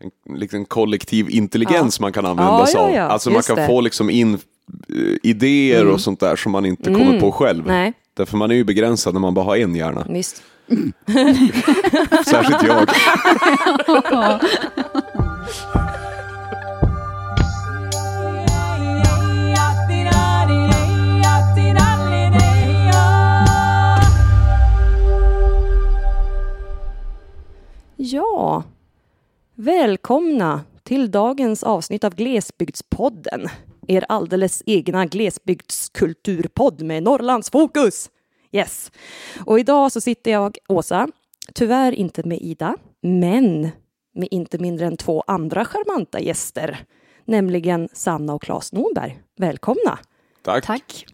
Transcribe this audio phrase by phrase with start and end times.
[0.00, 2.02] en liksom kollektiv intelligens Ja.
[2.04, 2.94] man kan använda sig ja, av.
[2.94, 3.66] ja, Alltså man kan det.
[3.66, 4.38] få liksom in eh,
[5.22, 7.20] idéer och sånt där som man inte kommer Mm.
[7.20, 7.66] på själv.
[7.66, 10.06] Nej, Därför man är ju begränsad när man bara har en hjärna.
[10.08, 10.42] visst.
[12.26, 12.88] Särskilt jag.
[27.96, 28.62] Ja,
[29.60, 33.48] välkomna till dagens avsnitt av Glesbygdspodden.
[33.88, 38.10] Er alldeles egna glesbygdskulturpodd med Norrlandsfokus.
[38.52, 38.92] Yes.
[39.46, 41.08] Och idag så sitter jag, Åsa,
[41.54, 43.68] tyvärr inte med Ida, men
[44.14, 46.78] med inte mindre än två andra charmanta gäster,
[47.24, 49.20] nämligen Sanna och Claes Norberg.
[49.36, 49.98] Välkomna!
[50.42, 50.66] Tack.
[50.66, 51.06] Tack.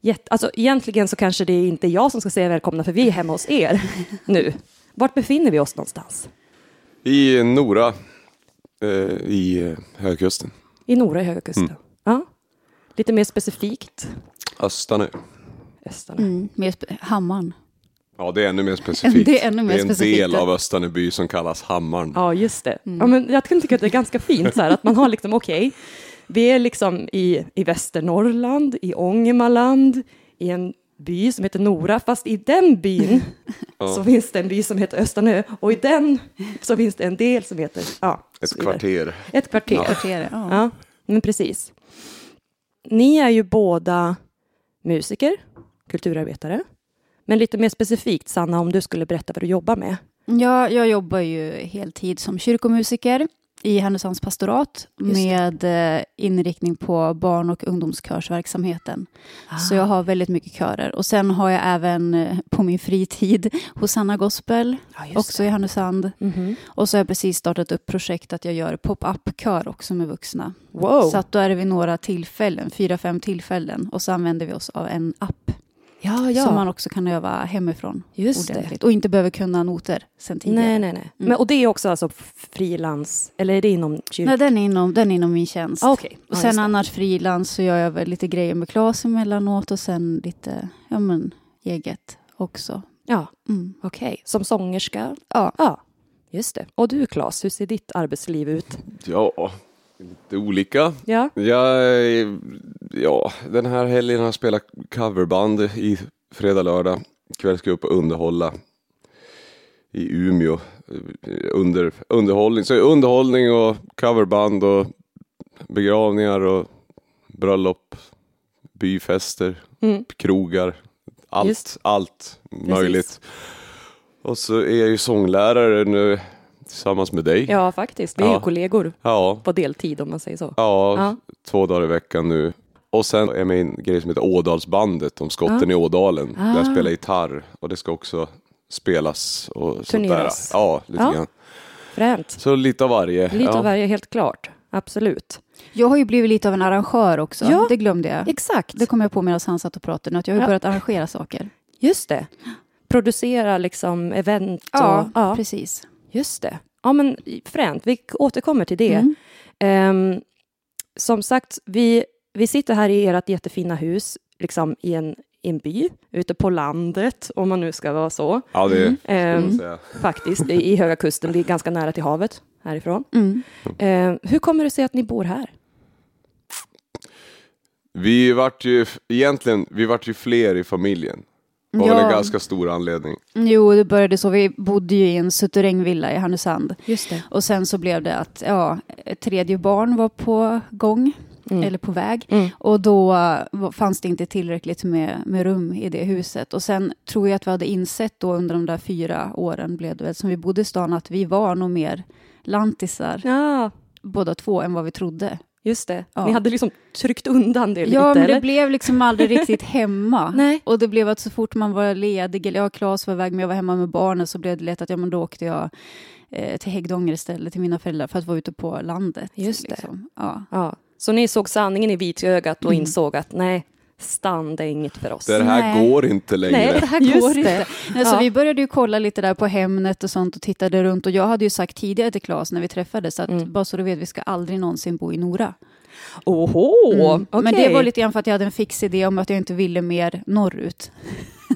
[0.00, 3.08] Jätte, alltså, egentligen så kanske det är inte jag som ska säga välkomna, för vi
[3.08, 3.82] är hemma hos er
[4.24, 4.52] nu.
[4.94, 6.28] Vart befinner vi oss någonstans?
[7.04, 7.94] I Nora,
[8.82, 8.88] eh,
[9.26, 10.50] i eh, Högkusten.
[10.86, 11.64] I Nora i Höga Kusten.
[11.64, 11.76] Mm.
[12.04, 12.26] Ja.
[12.96, 14.08] Lite mer specifikt.
[14.60, 15.06] Östanö.
[15.86, 16.20] Östarna.
[16.20, 17.52] Mm, med sp- hammaren.
[18.18, 19.26] Ja, det är ännu mer specifikt.
[19.26, 22.12] Det är ännu mer en specifikt, del av Östanöby som kallas Hammaren.
[22.14, 22.78] Ja, just det.
[22.86, 22.98] Mm.
[22.98, 25.08] Ja, men jag kan tycka att det är ganska fint så här, att man har
[25.08, 25.72] liksom, okej,
[26.26, 30.02] vi är liksom i, i Västernorrland, i Ångermanland,
[30.38, 30.72] i en
[31.04, 33.22] by som heter Nora, fast i den byn
[33.78, 33.88] Ja.
[33.94, 36.18] så finns det en by som heter Östanö och i den
[36.60, 39.14] så finns det en del som heter, ja, Ett kvarter.
[39.32, 39.74] Ett kvarter.
[39.74, 39.84] Ja.
[39.84, 40.48] Kvarteret, ja.
[40.50, 40.70] Ja,
[41.06, 41.72] men precis.
[42.88, 44.16] Ni är ju båda
[44.84, 45.36] musiker,
[45.90, 46.62] kulturarbetare.
[47.24, 49.96] Men lite mer specifikt, Sanna, om du skulle berätta vad du jobbar med.
[50.26, 53.28] Ja, jag jobbar ju heltid som kyrkomusiker
[53.62, 55.04] i Härnösands pastorat det.
[55.04, 55.64] med
[55.98, 59.06] eh, inriktning på barn och ungdomskörsverksamheten.
[59.68, 60.94] Så jag har väldigt mycket körer.
[60.94, 66.12] Och sen har jag även eh, på min fritid Hosanna Gospel, just också i Härnösand.
[66.18, 66.24] det.
[66.26, 66.56] Mhm.
[66.66, 70.54] Och så har jag precis startat upp projekt att jag gör pop-up-kör också med vuxna.
[70.70, 73.88] Wow, Så att då är det vid några tillfällen, fyra, fem tillfällen.
[73.92, 75.50] Och så använder vi oss av en app
[76.02, 76.44] ja, ja.
[76.44, 78.54] som man också kan öva hemifrån just det.
[78.54, 78.84] ordentligt.
[78.84, 80.64] Och inte behöver kunna noter sen tidigare.
[80.68, 81.02] Nej, nej, nej.
[81.18, 81.28] Mm.
[81.28, 82.08] Men, och det är också alltså
[82.52, 84.28] frilans, eller är det inom kyrkan?
[84.30, 85.84] Nej, den är inom, den är inom min tjänst.
[85.84, 86.62] Ah, Okej, Och sen det.
[86.62, 90.98] annars frilans så gör jag väl lite grejer med Klas emellanåt och sen lite, ja
[90.98, 92.82] men, eget också.
[93.06, 93.74] Ja, Mm.
[93.82, 94.22] okej.
[94.24, 95.16] Som sångerska?
[95.28, 95.52] Ja.
[95.58, 95.80] Ja,
[96.30, 96.66] just det.
[96.74, 98.78] Och du, Claes, hur ser ditt arbetsliv ut?
[99.04, 99.50] Ja,
[100.02, 100.92] lite olika.
[101.04, 102.38] Ja, Jag, är-
[102.90, 104.62] ja, den här helgen har jag spelat
[104.94, 105.98] coverband i
[106.30, 107.00] fredag, lördag.
[107.30, 108.52] Ikväll ska jag upp och underhålla
[109.92, 110.52] i Umeå.
[111.22, 114.86] eh, Under, underhållning, så underhållning och coverband och
[115.68, 116.66] begravningar och
[117.26, 117.96] bröllop,
[118.72, 120.04] byfester, mm.
[120.16, 120.74] krogar.
[121.28, 121.78] Allt, Just.
[121.82, 123.20] allt möjligt.
[124.22, 126.20] Och så är jag ju sånglärare nu
[126.72, 127.50] tillsammans med dig.
[127.50, 128.18] ja faktiskt.
[128.18, 128.40] Vi är ju Ja.
[128.40, 129.38] kollegor ja.
[129.44, 130.54] på deltid om man säger så.
[130.56, 131.16] Ja, Ja.
[131.46, 132.52] två dagar i veckan nu.
[132.90, 136.34] Och sen är jag med i en grej som heter Ådalsbandet om skotten i Ådalen.
[136.38, 136.72] Där jag Ah.
[136.72, 138.28] spelar gitarr och det ska också
[138.70, 139.98] spelas och sånt där.
[139.98, 140.50] Turneras.
[140.52, 141.10] Ja, lite Ja.
[141.12, 141.26] grann.
[141.94, 142.30] Fränt.
[142.30, 143.28] Så lite av varje.
[143.28, 143.58] Lite ja.
[143.58, 144.50] av varje, helt klart.
[144.70, 145.40] Absolut.
[145.72, 147.44] Jag har ju blivit lite av en arrangör också.
[147.50, 147.66] Ja.
[147.68, 148.28] Det glömde jag.
[148.28, 148.78] Exakt.
[148.78, 150.46] Det kom jag på medan han satt och pratade nu, att jag har ju Ja.
[150.46, 151.50] börjat arrangera saker.
[151.78, 152.26] Just det.
[152.88, 154.68] Producera liksom event och...
[154.72, 155.36] Ja, ja.
[155.36, 155.82] precis.
[156.12, 156.58] Just det.
[156.82, 157.86] Ja, men fränt.
[157.86, 158.94] Vi återkommer till det.
[158.94, 159.14] Mm.
[159.58, 160.20] Ehm,
[160.96, 165.58] som sagt, vi, vi sitter här i ert jättefina hus, liksom i en, i en
[165.58, 168.40] by, ute på landet, om man nu ska vara så.
[168.52, 168.96] Ja, det Mm.
[169.04, 169.78] Ehm, säga.
[170.02, 171.32] faktiskt, i, i Höga Kusten.
[171.32, 173.04] Det är ganska nära till havet härifrån.
[173.14, 173.42] Mm.
[173.78, 175.50] Ehm, hur kommer det sig att ni bor här?
[177.92, 181.22] Vi vart ju, egentligen, vi vart ju fler i familjen.
[181.72, 182.10] Det var väl en Ja.
[182.10, 183.16] ganska stor anledning.
[183.34, 184.28] Jo, det började så.
[184.28, 186.74] Vi bodde ju i en suterrängvilla i Härnösand.
[186.84, 187.22] Just det.
[187.30, 191.12] Och sen så blev det att ja, ett tredje barn var på gång,
[191.50, 191.62] Mm.
[191.64, 192.26] eller på väg.
[192.28, 192.48] Mm.
[192.58, 193.16] Och då
[193.72, 196.54] fanns det inte tillräckligt med, med rum i det huset.
[196.54, 199.96] Och sen tror jag att vi hade insett då under de där fyra åren blev
[199.96, 202.02] det väl, som vi bodde i stan att vi var nog mer
[202.42, 203.70] lantisar Ja,
[204.02, 205.38] båda två än vad vi trodde.
[205.62, 206.04] Just det.
[206.14, 206.26] Ja.
[206.26, 208.34] Ni hade liksom tryckt undan det lite, Ja, men eller?
[208.34, 210.30] det blev liksom aldrig riktigt hemma.
[210.30, 210.60] Nej.
[210.64, 213.40] Och det blev att så fort man var ledig, eller ja, Claes var iväg men
[213.40, 215.70] jag var hemma med barnen, så blev det lätt att ja, men då åkte jag
[216.30, 219.30] eh, till Häggdånger istället, till mina föräldrar, för att vara ute på landet.
[219.34, 219.68] Just det.
[219.70, 220.08] liksom.
[220.16, 220.42] Ja.
[220.50, 220.76] Ja.
[220.98, 222.80] Så ni såg sanningen i vitögat och Mm.
[222.80, 223.64] insåg att nej,
[224.02, 225.26] stan det är inget för oss.
[225.26, 225.90] Det här Nej.
[225.90, 226.56] går inte längre.
[226.58, 226.80] Nej.
[226.80, 227.38] Det här Just går det.
[227.40, 227.66] inte.
[227.94, 228.18] Nej, så Ja.
[228.18, 231.06] vi började ju kolla lite där på Hemnet och sånt och tittade runt.
[231.06, 233.52] Och jag hade ju sagt tidigare till Claes när vi träffades att Mm.
[233.52, 235.54] bara så du vet, vi ska aldrig någonsin bo i Nora.
[236.24, 237.26] Oho, Mm.
[237.30, 237.42] okej.
[237.42, 239.36] Men det var lite grann för att jag hade en fix idé om att jag
[239.36, 240.90] inte ville mer norrut.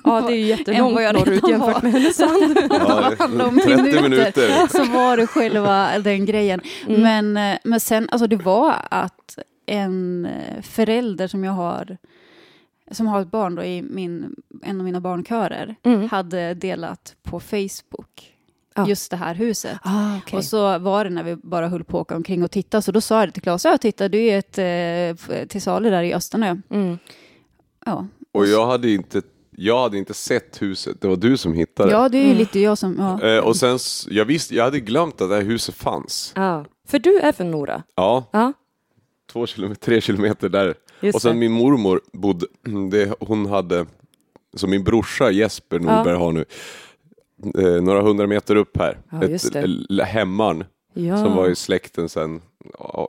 [0.04, 2.58] Ja, det är ju jättelångt norrut jämfört med Härnösand.
[2.70, 4.02] Ja, det- handlar om 30 minuter.
[4.02, 4.66] minuter.
[4.70, 6.60] Så var det själva den grejen.
[6.88, 7.00] Mm.
[7.02, 11.96] Men, eh, men sen, alltså det var att en eh, förälder som jag har
[12.90, 16.08] som har ett barn då i min, en av mina barnkörer Mm.
[16.08, 18.32] hade delat på Facebook
[18.86, 19.78] just det här huset.
[19.82, 20.36] Ah, okej.
[20.36, 22.92] Och så var det när vi bara höll på att åka omkring och titta, så
[22.92, 26.02] då sa jag det till Claes, ja titta det är ett eh, till salu där
[26.02, 26.56] i Östanö.
[26.70, 26.98] Mm.
[27.86, 31.90] Ja, Och jag hade inte, jag hade inte sett huset, det var du som hittade
[31.92, 33.28] ja det är ju lite jag som, ja.
[33.28, 33.78] Eh, och sen,
[34.08, 36.32] jag visste, jag hade glömt att det här huset fanns.
[36.36, 36.64] Ja.
[36.88, 37.82] För du är från Nora?
[37.94, 38.52] Ja, Ja,
[39.32, 40.74] två kilometer, tre kilometer där.
[41.00, 41.38] Just och sen det.
[41.40, 42.46] min mormor bodde,
[42.90, 43.86] det, hon hade,
[44.54, 46.44] som min brorsa Jesper Norberg har nu,
[47.58, 48.98] eh, några hundra meter upp här.
[49.10, 49.22] Ja.
[49.22, 50.64] Ett, hemman
[50.98, 51.16] Ja.
[51.16, 52.40] som var i släkten sen
[52.78, 53.08] ja,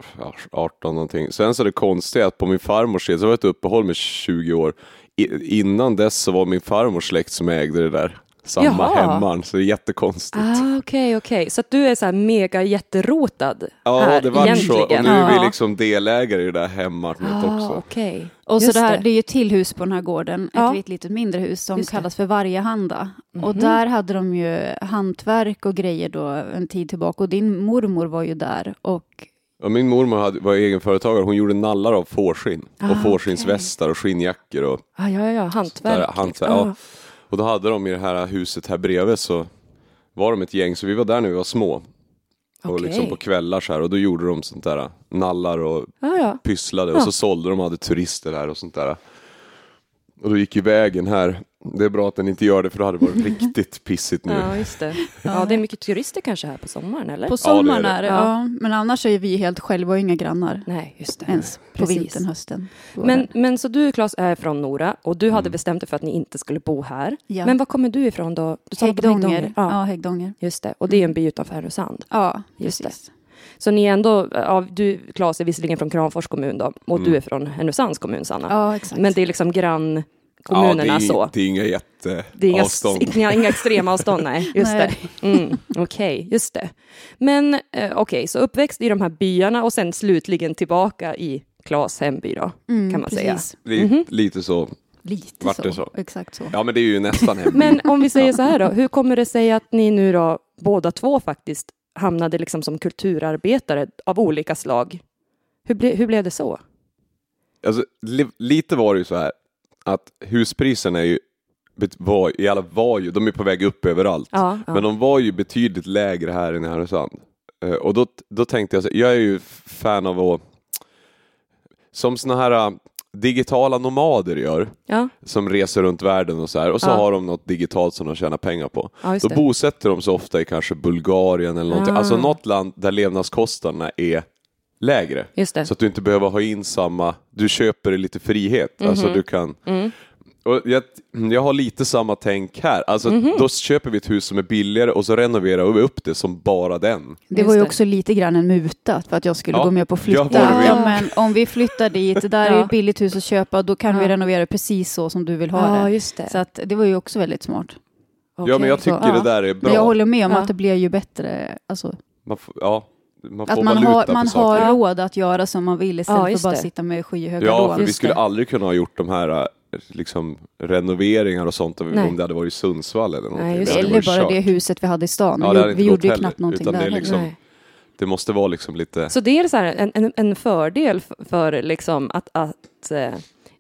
[0.52, 1.32] 18 någonting.
[1.32, 3.84] Sen så är det konstigt att på min farmors tid, så var det ett uppehåll
[3.84, 4.74] med 20 år.
[5.16, 8.18] I, innan dess så var min farmors släkt som ägde det där.
[8.48, 8.96] Samma Jaha.
[9.14, 10.44] hemman, så det är jättekonstigt.
[10.46, 11.50] Ah, okej, okej.
[11.50, 14.84] Så att du är så här mega jätterotad Ja, här det var så.
[14.84, 17.74] Och nu är vi liksom delägare i det där hemmanet ah, också.
[17.78, 18.28] okej.
[18.46, 19.04] Och så det, här, det.
[19.04, 20.70] det är ju till hus på den här gården, Ja.
[20.70, 21.98] ett litet, litet mindre hus som Just det.
[21.98, 23.10] kallas för Vargehanda.
[23.42, 23.60] Och Mhm.
[23.60, 26.22] där hade de ju hantverk och grejer då
[26.56, 29.04] en tid tillbaka och din mormor var ju där och
[29.64, 32.66] Ja, min mormor hade, var egenföretagare, hon gjorde nallar av fårskinn.
[32.80, 35.98] Ah, och fårskinnsvästar och skinnjackor och Ah, ja, ja, ja, hantverk.
[35.98, 36.66] Där, hantverk, Ah.
[36.66, 36.76] ja.
[37.30, 39.46] Och då hade de i det här huset här bredvid så
[40.14, 41.82] var de ett gäng, så vi var där när vi var små.
[42.64, 46.16] Och liksom på kvällar så här och då gjorde de sånt där nallar och Ah,
[46.18, 46.38] ja.
[46.44, 48.96] pysslade och så sålde de, hade turister där och sånt där.
[50.22, 51.40] Och då gick ju vägen här,
[51.78, 54.26] det är bra att den inte gör det för då hade det varit riktigt pissigt
[54.26, 54.34] nu.
[54.34, 54.96] ja, just det.
[55.22, 57.28] Ja, det är mycket turister kanske här på sommaren, eller?
[57.28, 58.14] på sommaren det är det, Ja.
[58.24, 58.50] ja.
[58.62, 61.26] Men annars är vi helt själva och inga grannar Nej, just det.
[61.30, 61.98] ens på Precis.
[61.98, 62.68] vintern, hösten.
[62.96, 65.36] Men, men så du, Claes, är från Nora och du Mm.
[65.36, 67.18] hade bestämt dig för att ni inte skulle bo här.
[67.28, 67.46] Ja.
[67.46, 68.58] Men var kommer du ifrån då?
[68.70, 69.54] Du sa på Häggdånger.
[69.56, 69.72] Ja.
[69.72, 70.34] Ja, Häggdånger.
[70.40, 70.74] just det.
[70.78, 72.06] Och det är en by utanför Härnösand.
[72.10, 73.12] Ja, Just precis.
[73.58, 77.10] Så ni är ändå, ja, du, Claes är visserligen från Kramfors kommun då, och Mm.
[77.12, 78.48] du är från Härnösands kommun, Sanna.
[78.50, 79.02] Ja, exakt.
[79.02, 79.52] Men det är liksom
[80.46, 81.30] grannkommunerna ja, det är, så.
[81.34, 83.04] Det är inga jätte Det är inga, avstånd.
[83.16, 84.52] inga, inga extrema avstånd, nej.
[84.56, 85.00] Just Nej.
[85.22, 85.28] det.
[85.28, 86.70] Mm, Okej, just det.
[87.18, 92.00] Men eh, okej, så uppväxt i de här byarna och sen slutligen tillbaka i Klas
[92.02, 93.34] hemby då, Mm, kan man säga.
[93.34, 93.56] precis.
[93.64, 94.06] Li, Mhm.
[94.08, 94.70] Lite så.
[95.02, 95.62] Lite Vart så.
[95.62, 95.90] det så?
[95.98, 96.44] Exakt så.
[96.54, 97.52] Ja men det är ju nästan hem.
[97.56, 100.40] Men om vi säger så här då, hur kommer det sig att ni nu då,
[100.62, 105.00] båda två faktiskt, hamnade liksom som kulturarbetare av olika slag?
[105.68, 106.60] Hur, ble, hur blev det så?
[107.68, 109.32] Alltså, li, lite var det ju så här
[109.88, 111.20] att huspriserna är ju,
[111.98, 114.30] var, i alla var ju, de är på väg upp överallt.
[114.32, 114.74] Ja, ja.
[114.74, 117.12] Men de var ju betydligt lägre här än i Härnösand.
[117.66, 120.42] Eh, Och då, då tänkte jag, så, jag är ju fan av att,
[121.92, 122.72] som såna här äh,
[123.14, 127.26] digitala nomader gör, ja, som reser runt världen och så här, och så har de
[127.26, 128.90] något digitalt som de tjänar pengar på.
[129.22, 129.36] Då det.
[129.36, 131.98] bosätter de sig ofta i kanske Bulgarien eller någonting, Ah.
[131.98, 134.24] alltså något land där levnadskostnaderna är
[134.80, 135.26] lägre.
[135.36, 135.66] Just det.
[135.66, 138.82] Så att du inte behöver ha in samma, du köper lite frihet.
[138.82, 139.92] Alltså du kan, Mm.
[140.44, 140.84] och jag,
[141.32, 142.84] jag har lite samma tänk här.
[142.88, 143.34] Alltså Mhm.
[143.40, 146.40] då köper vi ett hus som är billigare och så renoverar vi upp det som
[146.40, 147.16] bara den.
[147.30, 149.88] Det var ju också lite grann en muta för att jag skulle Ja, gå med
[149.88, 150.30] på att flytta.
[150.68, 152.58] Ja, men om vi flyttar dit, det där är Ja.
[152.58, 155.50] ju ett billigt hus att köpa, då kan vi renovera precis så som du vill
[155.52, 155.90] ha Ja, det.
[155.92, 156.30] just det.
[156.32, 157.68] Så att det var ju också väldigt smart.
[158.38, 159.60] Ja men jag tycker Så, det där är bra.
[159.64, 160.38] Men jag håller med om Ja.
[160.38, 161.96] att det blir ju bättre, alltså,
[162.26, 162.88] man får, ja,
[163.32, 164.70] man får att man har, man har Ja.
[164.70, 166.58] råd att göra som man vill istället Ja, för att bara det.
[166.58, 167.78] sitta med skyhöga Ja, lån.
[167.78, 168.20] för vi skulle det.
[168.20, 169.46] aldrig kunna ha gjort de här äh,
[169.88, 172.08] liksom, renoveringar och sånt om Nej.
[172.10, 173.56] om det hade varit i Sundsvall eller någonting.
[173.56, 173.88] just Det det.
[173.88, 174.30] Eller bara kört.
[174.30, 175.42] det huset vi hade i stan.
[175.44, 176.98] Ja, det vi hade gjorde, inte vi gjorde ju knappt någonting det där är heller.
[176.98, 177.36] liksom- Nej.
[178.00, 179.10] Det måste vara liksom lite...
[179.10, 183.10] Så det är så här, en, en, en fördel för liksom att, att eh,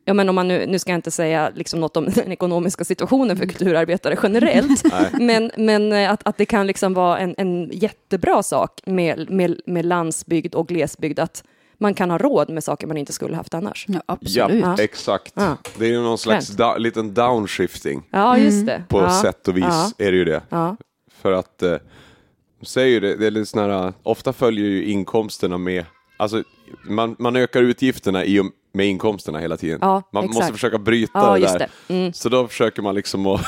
[0.08, 2.84] ja men om man nu, nu ska jag inte säga liksom något om den ekonomiska
[2.86, 4.84] situationen för kulturarbetare generellt,
[5.20, 9.62] men, men eh, att, att det kan liksom vara en, en jättebra sak med, med,
[9.66, 11.44] med landsbygd och glesbygd, att
[11.78, 13.86] man kan ha råd med saker man inte skulle haft annars.
[13.88, 14.64] Ja, absolut.
[14.66, 14.76] Ja.
[14.80, 15.34] exakt.
[15.36, 15.58] Ja.
[15.78, 18.84] Det är ju någon slags da, liten downshifting Ja, just det.
[18.88, 19.22] på ja.
[19.22, 19.92] sätt och vis Ja.
[19.98, 20.42] är det ju det.
[20.50, 20.78] Ja.
[21.22, 21.76] För att, eh,
[22.62, 25.86] säger ju det, det är lite sån här, ofta följer ju inkomsterna med,
[26.18, 26.44] alltså
[26.84, 28.46] man, man ökar utgifterna i och
[28.77, 29.79] med inkomsterna hela tiden.
[29.81, 30.36] Ja, man exakt.
[30.39, 31.69] måste försöka bryta ja, det där.
[31.88, 31.93] det.
[31.93, 33.41] Mm, Så då försöker man liksom att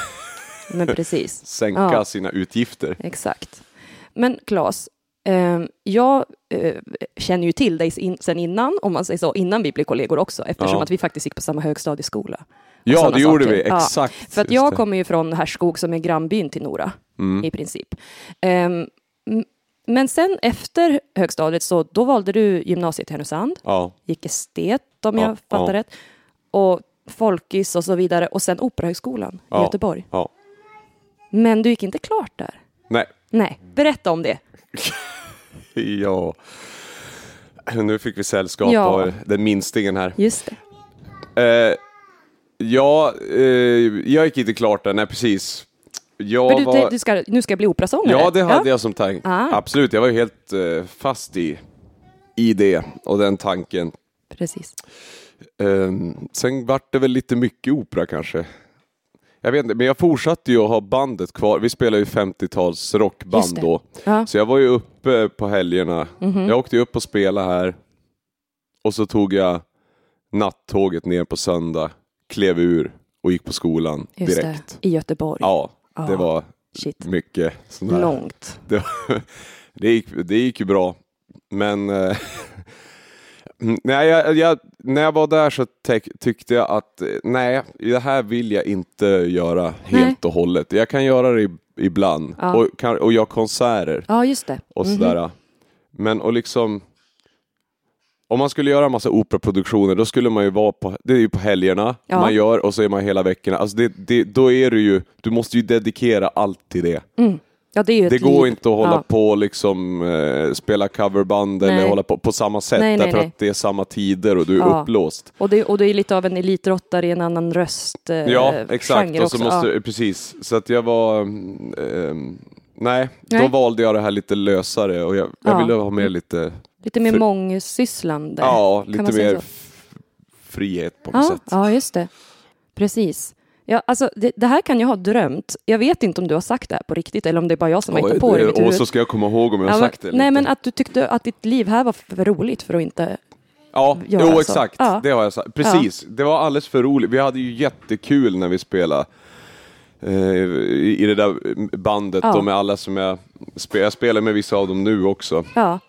[1.29, 2.05] sänka Ja.
[2.05, 2.95] sina utgifter.
[2.99, 3.63] Exakt.
[4.13, 4.89] Men Claes,
[5.27, 6.75] eh, jag eh,
[7.17, 10.19] känner ju till dig in, sen innan, om man säger så, innan vi blev kollegor
[10.19, 12.45] också, eftersom att vi faktiskt gick på samma högstadieskola.
[12.83, 13.55] Ja, det gjorde saker.
[13.57, 13.61] vi.
[13.63, 14.33] Exakt.
[14.33, 17.45] För att jag kommer ju från Härskog som är grannbyn till Nora, Mm.
[17.45, 17.87] i princip.
[18.41, 18.87] M-
[19.89, 25.17] men sen efter högstadiet, så då valde du gymnasiet i Härnösand, Ja, gick estet om
[25.17, 25.79] Ja, jag fattar ja.
[25.79, 25.95] rätt.
[26.51, 29.55] Och Folkis och så vidare och sen Operahögskolan i.
[29.55, 30.05] Göteborg.
[30.11, 30.29] Ja.
[31.31, 32.61] Men du gick inte klart där?
[32.89, 34.37] Nej, Nej, berätta om det.
[35.73, 36.33] ja.
[37.75, 40.13] Nu fick vi sällskap av den minstingen här.
[40.17, 40.49] Just
[41.35, 41.41] det.
[41.41, 41.75] Eh,
[42.57, 43.41] ja, eh,
[44.05, 45.65] jag gick inte klart där, nej precis.
[46.23, 46.89] Jag du, var...
[46.91, 48.11] du ska, nu ska jag bli operasångare?
[48.19, 49.29] Ja, det hade jag som tanke.
[49.29, 49.49] Ah.
[49.57, 51.59] Absolut, jag var ju helt eh, fast i,
[52.35, 53.91] i det och den tanken.
[54.37, 54.73] Precis.
[55.57, 58.45] Ehm, sen vart det väl lite mycket opera kanske.
[59.41, 61.59] Jag vet inte, men jag fortsatte ju att ha bandet kvar.
[61.59, 63.81] Vi spelade ju 50-tals Just rockband då.
[64.03, 64.25] Ja.
[64.25, 66.07] Så jag var ju uppe på helgerna.
[66.19, 66.47] Mhm.
[66.47, 67.75] Jag åkte ju upp och spelade här.
[68.83, 69.61] Och så tog jag
[70.31, 71.91] nattåget ner på söndag,
[72.27, 72.91] klev ur
[73.23, 74.77] och gick på skolan Just direkt.
[74.81, 74.87] det.
[74.87, 75.37] I Göteborg.
[75.41, 75.69] Ja,
[76.07, 76.17] det Ja.
[76.17, 76.43] var
[76.77, 77.05] Shit.
[77.05, 78.01] mycket sån här.
[78.01, 78.59] Långt.
[78.67, 79.21] Det, var,
[79.73, 80.95] det, gick, det gick ju bra,
[81.51, 82.17] men eh,
[83.83, 85.65] nej, jag, jag, när jag var där så
[86.19, 90.01] tyckte jag att nej, det här vill jag inte göra Nej.
[90.03, 90.71] helt och hållet.
[90.73, 92.55] Jag kan göra det ibland Ja.
[92.55, 94.59] och, kan, och göra konserter Ja, just det.
[94.75, 95.29] och sådär.
[95.91, 96.81] Men och liksom
[98.29, 101.17] om man skulle göra en massa operaproduktioner då skulle man ju vara på, det är
[101.17, 102.19] ju på helgerna Ja.
[102.19, 103.57] man gör och så är man hela veckorna.
[103.57, 107.03] Alltså det, det, då är du ju, du måste ju dedikera allt till det.
[107.17, 107.39] Mm.
[107.73, 108.51] Ja, det Det går liv.
[108.51, 109.03] inte att hålla Ja.
[109.07, 111.89] på och liksom eh, spela coverband eller Nej.
[111.89, 113.27] hålla på på samma sätt Nej, därför nej.
[113.27, 114.81] att det är samma tider och du är Ja.
[114.81, 115.33] upplåst.
[115.37, 118.09] Och, det, och du är lite av en elitidrottare i en annan röst.
[118.09, 119.19] Eh, ja, exakt.
[119.21, 119.79] Och så måste, ja.
[119.85, 121.21] Precis, så att jag var...
[121.21, 122.37] ehm,
[122.75, 125.57] nej, då valde jag det här lite lösare och jag, jag Ja.
[125.57, 126.51] ville ha med lite,
[126.83, 128.41] Lite mer för- mångsysslande.
[128.41, 129.39] ja, lite mer
[130.47, 131.41] frihet på något Ja, sätt.
[131.51, 132.07] ja, just det.
[132.75, 133.35] Precis.
[133.65, 135.55] Ja, alltså, det, det här kan jag ha drömt.
[135.65, 137.57] Jag vet inte om du har sagt det här på riktigt eller om det är
[137.57, 139.61] bara jag som har hittat på det mitt och så ska jag komma ihåg om
[139.61, 141.93] jag har Ja, sagt det Nej, men att du tyckte att ditt liv här var
[141.93, 143.17] för roligt för att inte...
[143.71, 144.39] Ja, göra jo så.
[144.39, 144.75] exakt.
[144.79, 144.99] Ja.
[145.03, 145.53] Det har jag sagt.
[145.53, 147.09] Precis, det var alldeles för roligt.
[147.09, 149.05] Vi hade ju jättekul när vi spelade
[150.01, 151.35] eh, i det där
[151.77, 152.37] bandet Ja.
[152.37, 153.17] och med alla som jag.
[153.73, 155.43] Jag spelar med vissa av dem nu också.
[155.55, 155.79] Ja,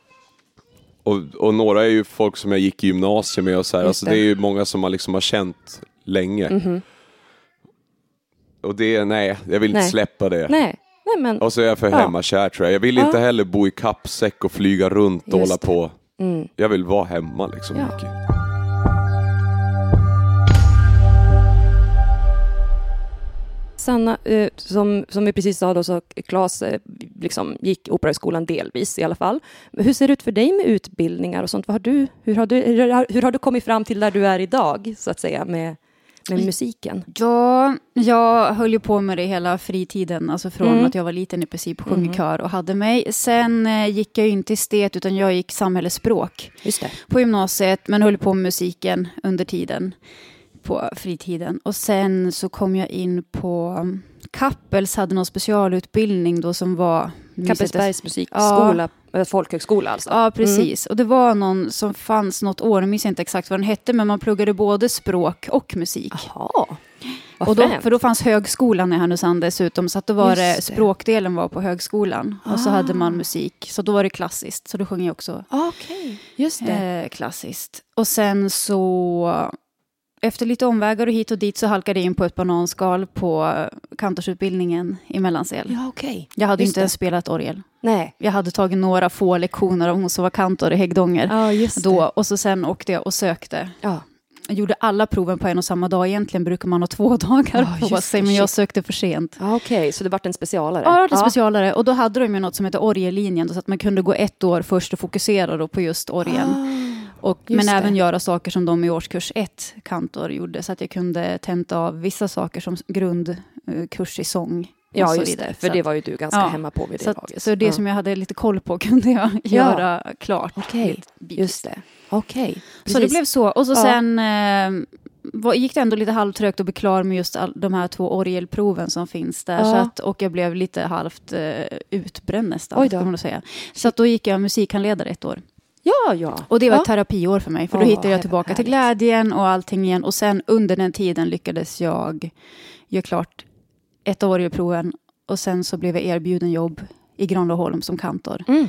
[1.02, 3.84] Och, och några är ju folk som jag gick i gymnasiet med och så här.
[3.84, 4.12] Alltså det.
[4.12, 6.80] är ju många som man liksom har känt länge.
[8.62, 9.90] Och det, nej, jag vill inte Nej.
[9.90, 10.46] släppa det.
[10.48, 10.76] nej.
[11.06, 11.38] Nej, men...
[11.42, 11.96] Och så är jag för Ja.
[11.96, 12.74] hemmakär tror jag.
[12.74, 13.06] Jag vill Ja.
[13.06, 15.66] inte heller bo i kappsäck och flyga runt och hålla det.
[15.66, 15.90] på.
[16.20, 16.48] Mm.
[16.56, 17.76] Jag vill vara hemma liksom.
[17.76, 17.88] Ja.
[23.80, 26.80] Sanna, eh, som, som vi precis sa då, så Claes eh,
[27.20, 29.40] liksom gick Operahögskolan delvis i alla fall.
[29.72, 31.68] Hur ser det ut för dig med utbildningar och sånt?
[31.68, 34.10] Vad har du, hur, har du, hur, har, hur har du kommit fram till där
[34.10, 35.76] du är idag, så att säga, med,
[36.30, 37.04] med musiken?
[37.18, 40.84] Ja, jag höll ju på med det hela fritiden, alltså från Mm.
[40.84, 42.14] att jag var liten i princip, sjöng i Mhm.
[42.14, 43.06] kör och hade mig.
[43.12, 46.50] Sen eh, gick jag ju inte estet, utan jag gick samhällsspråk
[47.08, 49.94] på gymnasiet, men höll på med musiken under tiden,
[50.62, 51.60] på fritiden.
[51.64, 53.86] Och sen så kom jag in på
[54.30, 57.10] Kappels, hade någon specialutbildning då som var...
[57.46, 60.10] Kappelsbergs musikskola, eh, folkhögskola alltså.
[60.10, 60.86] Ja, precis.
[60.86, 63.92] Och det var någon som fanns något år, jag minns inte exakt vad den hette,
[63.92, 66.12] men man pluggade både språk och musik.
[66.34, 66.66] Jaha,
[67.38, 70.62] Och då, för då fanns högskolan i Härnösand dessutom, så att då var det, det.
[70.62, 72.36] språkdelen var på högskolan.
[72.44, 72.72] Och så Ah.
[72.72, 74.68] hade man musik, så då var det klassiskt.
[74.68, 76.72] Så då sjöng jag också Ah, Okej, just det.
[76.72, 77.80] eh, klassiskt.
[77.96, 79.50] Och sen så,
[80.22, 83.52] efter lite omvägar och hit och dit så halkade jag in på ett bananskal på
[83.56, 85.66] eh, kantorsutbildningen i Mellansel.
[85.70, 86.28] Ja, okej.
[86.34, 86.82] Jag hade Just inte det.
[86.82, 87.62] ens spelat orgel.
[87.80, 88.14] Nej.
[88.18, 91.26] Jag hade tagit några få lektioner av hon som var kantor i Häggdånger.
[91.30, 93.70] Ja, just Då, och så sen åkte jag och sökte.
[93.80, 94.00] Ja.
[94.48, 96.08] Jag gjorde alla proven på en och samma dag.
[96.08, 99.36] Egentligen brukar man ha två dagar Ja, på sig, men jag sökte för sent.
[99.40, 100.82] Ja, Okej, så det vart en specialare?
[100.86, 101.72] Ja, det var specialare.
[101.72, 104.44] Och då hade de ju något som heter orgellinjen, så att man kunde gå ett
[104.44, 106.50] år först och fokusera då på just orgeln.
[106.50, 106.89] Ah,
[107.22, 107.72] och, men det.
[107.72, 110.62] även göra saker som de i årskurs ett, kantor, gjorde.
[110.62, 114.68] Så att jag kunde tenta av vissa saker som grundkurs i sång.
[114.92, 115.54] ja, just det.
[115.54, 117.36] För det var ju du ganska Ja, hemma på vid det så, laget.
[117.36, 117.72] att, så det ja.
[117.72, 120.52] som jag hade lite koll på kunde jag göra klart.
[120.56, 121.38] Okej, bitvis.
[121.38, 121.82] Just det.
[122.08, 122.62] Okej.
[122.84, 123.48] Så det blev så.
[123.50, 123.76] Och så Ja.
[123.82, 124.86] sen eh,
[125.22, 128.12] var, gick det ändå lite halvtrögt att bli klar med just all, de här två
[128.16, 129.58] orgelproven som finns där.
[129.58, 129.64] Ja.
[129.64, 133.42] Så att, och jag blev lite halvt eh, utbränd nästan, kan man säga.
[133.72, 135.40] Så att då gick jag musikhandledare ett år.
[135.82, 136.38] Ja, ja.
[136.48, 136.82] Och det var ja.
[136.82, 138.98] ett terapiår för mig, för då Åh, hittade jag tillbaka till härligt.
[138.98, 140.04] glädjen och allting igen.
[140.04, 142.30] Och sen under den tiden lyckades jag
[142.88, 143.44] göra klart
[144.04, 144.92] ett av orgelproven
[145.26, 146.80] och sen så blev jag erbjuden jobb
[147.16, 148.44] i Granlaholm som kantor.
[148.48, 148.66] Mm.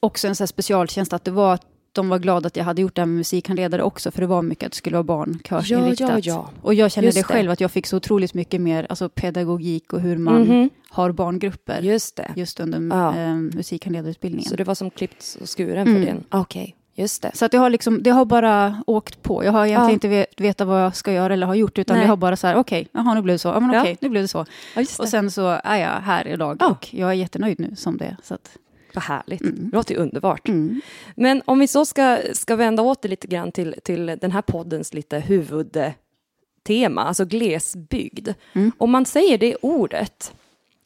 [0.00, 1.58] Också en här specialtjänst att det var
[1.92, 4.42] de var glada att jag hade gjort det här med musikhandledare också, för det var
[4.42, 6.10] mycket att det skulle vara Ja, barnkörsinriktat.
[6.10, 6.50] ja, ja.
[6.62, 7.34] Och jag kände Just det det.
[7.34, 10.70] själv, att jag fick så otroligt mycket mer alltså pedagogik och hur man Mhm.
[10.90, 12.30] har barngrupper Just det.
[12.36, 13.16] just under Ja.
[13.18, 14.48] eh, musikhandledarutbildningen.
[14.50, 16.04] Så det var som klippt och skuren för Mm.
[16.04, 16.24] den?
[16.30, 16.76] Okej.
[16.94, 17.30] Just det.
[17.34, 19.44] Så att jag har liksom, det har bara åkt på.
[19.44, 19.92] Jag har egentligen Ja.
[19.92, 22.04] inte vet, vetat vad jag ska göra eller har gjort, utan Nej.
[22.04, 23.48] jag har bara så här, okej, jaha, nu blev det så.
[23.48, 23.80] Ja, men Ja.
[23.80, 24.38] okej, nu blev det så.
[24.38, 24.98] Ja, det.
[24.98, 26.66] Och sen så är jag här idag Ja.
[26.70, 28.16] och jag är jättenöjd nu som det är.
[28.22, 28.50] Så att,
[28.94, 29.40] Vad härligt.
[29.40, 29.70] Mm.
[29.70, 30.48] Det låter ju underbart.
[30.48, 30.80] mm.
[31.16, 34.94] Men om vi så ska, ska vända åter lite grann till, till den här poddens
[34.94, 38.28] lite huvudtema, alltså glesbygd.
[38.52, 38.72] Mm.
[38.78, 40.34] Om man säger det ordet,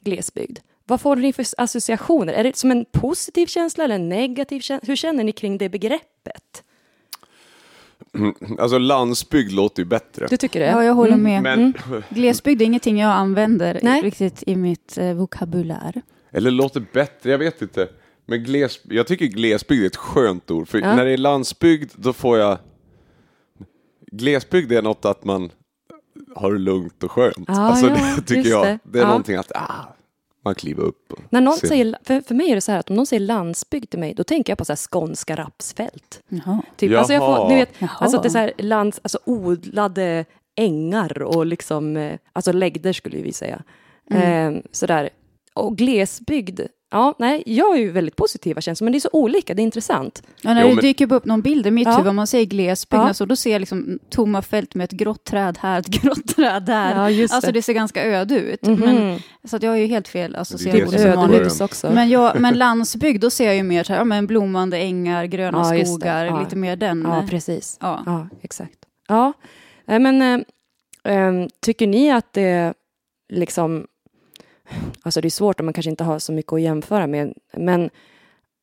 [0.01, 2.33] glesbygd, vad får ni för associationer?
[2.33, 4.87] Är det som en positiv känsla eller en negativ känsla?
[4.87, 6.63] Hur känner ni kring det begreppet?
[8.59, 10.27] Alltså landsbygd låter ju bättre.
[10.31, 10.67] Du tycker det?
[10.67, 11.43] Ja, jag håller med.
[11.43, 11.75] Men,
[12.09, 14.03] Glesbygd är ingenting jag använder Nej.
[14.03, 16.03] riktigt i mitt eh, vokabulär.
[16.31, 17.89] Eller låter bättre, jag vet inte.
[18.27, 20.69] Men gles, jag tycker glesbygd är ett skönt ord.
[20.69, 20.97] För Ja.
[20.97, 22.59] när det är landsbygd, då får jag...
[24.13, 25.51] Glesbygd är något att man
[26.37, 27.45] har det lugnt och skönt.
[27.49, 28.67] Ja, alltså ja, det tycker jag.
[28.67, 28.79] det.
[28.83, 29.09] Det, är Ja.
[29.09, 29.85] någonting att ah,
[30.45, 31.13] man kliver upp.
[31.13, 33.07] Och När någon ser- säger, för, för mig är det så här att om någon
[33.07, 36.23] säger landsbygd till mig, då tänker jag på så här skånska rapsfält.
[36.29, 36.63] Jaha.
[36.77, 36.99] Typ.
[36.99, 37.49] Alltså jag får, Jaha.
[37.49, 37.91] ni vet, Jaha.
[38.01, 42.93] alltså att det är så här lands, alltså odlade ängar och liksom, eh, alltså lägder
[42.93, 43.63] skulle vi säga.
[44.11, 45.11] Eh, sådär.
[45.57, 46.61] Och glesbygd,
[46.91, 49.65] ja, nej, jag är ju väldigt positiva känslor, men det är så olika, det är
[49.65, 50.23] intressant.
[50.43, 51.93] Ja, när Jo, det men- dyker upp någon bild i mitt Ja.
[51.97, 53.09] huvud, om man säger glesbygd, Ja.
[53.09, 56.63] alltså, då ser jag liksom tomma fält med ett grått träd här, ett grått träd
[56.67, 56.95] där.
[56.97, 57.59] Ja, just alltså det.
[57.59, 58.63] det ser ganska öde ut.
[58.63, 58.81] Mhm.
[58.81, 60.59] Men, så att jag är ju helt fel som
[61.15, 61.61] vanligt.
[61.61, 61.91] Också.
[61.91, 65.25] Men, jag, men landsbygd, då ser jag ju mer så här, ja, men blommande ängar,
[65.25, 66.41] gröna skogar, Ja.
[66.41, 67.03] lite mer den.
[67.03, 67.79] ja, precis.
[67.81, 68.03] ja.
[68.07, 68.79] Ja, exakt.
[69.09, 69.33] Ja,
[69.87, 71.33] men eh, eh,
[71.63, 72.75] tycker ni att det
[73.33, 73.87] liksom,
[75.03, 77.91] alltså det är svårt om man kanske inte har så mycket att jämföra med, men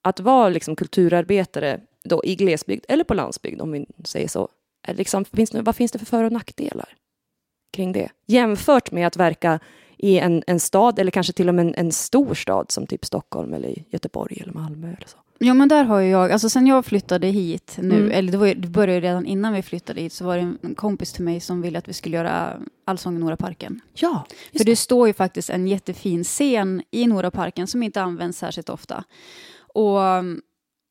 [0.01, 4.49] att vara liksom kulturarbetare då i glesbygd eller på landsbygd om vi säger så,
[4.87, 6.89] liksom, finns vad finns det för för och nackdelar
[7.73, 8.09] kring det?
[8.25, 9.59] Jämfört med att verka
[10.03, 13.05] i en, en stad eller kanske till och med en, en stor stad som typ
[13.05, 15.17] Stockholm eller Göteborg eller Malmö eller så.
[15.39, 18.11] Jo, men där har ju jag, alltså sen jag flyttade hit nu, Mm.
[18.11, 21.13] eller det, var, det började redan innan vi flyttade hit, så var det en kompis
[21.13, 22.53] till mig som ville att vi skulle göra
[22.85, 23.81] Allsång i Noraparken.
[23.93, 24.25] Ja,
[24.57, 29.03] För det står ju faktiskt en jättefin scen i Noraparken som inte används särskilt ofta.
[29.73, 29.99] Och,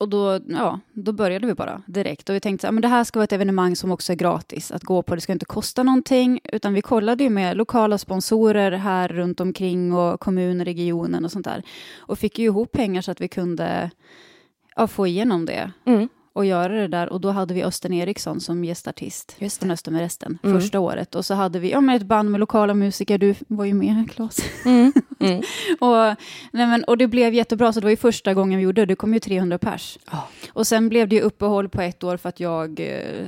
[0.03, 2.29] och då, ja, då började vi bara direkt.
[2.29, 4.83] Och vi tänkte att det här ska vara ett evenemang som också är gratis att
[4.83, 5.15] gå på.
[5.15, 6.41] Det ska inte kosta någonting.
[6.45, 11.45] Utan vi kollade ju med lokala sponsorer här runt omkring och kommun, regionen och sånt
[11.45, 11.63] där.
[11.99, 13.91] Och fick ju ihop pengar så att vi kunde
[14.77, 17.09] ja, få igenom det mm och göra det där.
[17.09, 20.61] Och då hade vi Östen Eriksson som gästartist Just från Öster med resten Mm.
[20.61, 21.15] första året.
[21.15, 23.19] Och så hade vi ja, men ett band med lokala musiker.
[23.19, 24.39] Du var ju med, Claes.
[24.65, 24.93] Mm.
[25.23, 25.39] Mm.
[25.81, 26.17] Och,
[26.53, 28.87] nej men, och det blev jättebra, så det var ju första gången vi gjorde det.
[28.87, 29.99] Det kom ju 300 pers.
[30.11, 30.29] Ja.
[30.53, 33.27] Och sen blev det ju uppehåll på ett år för att jag, eh,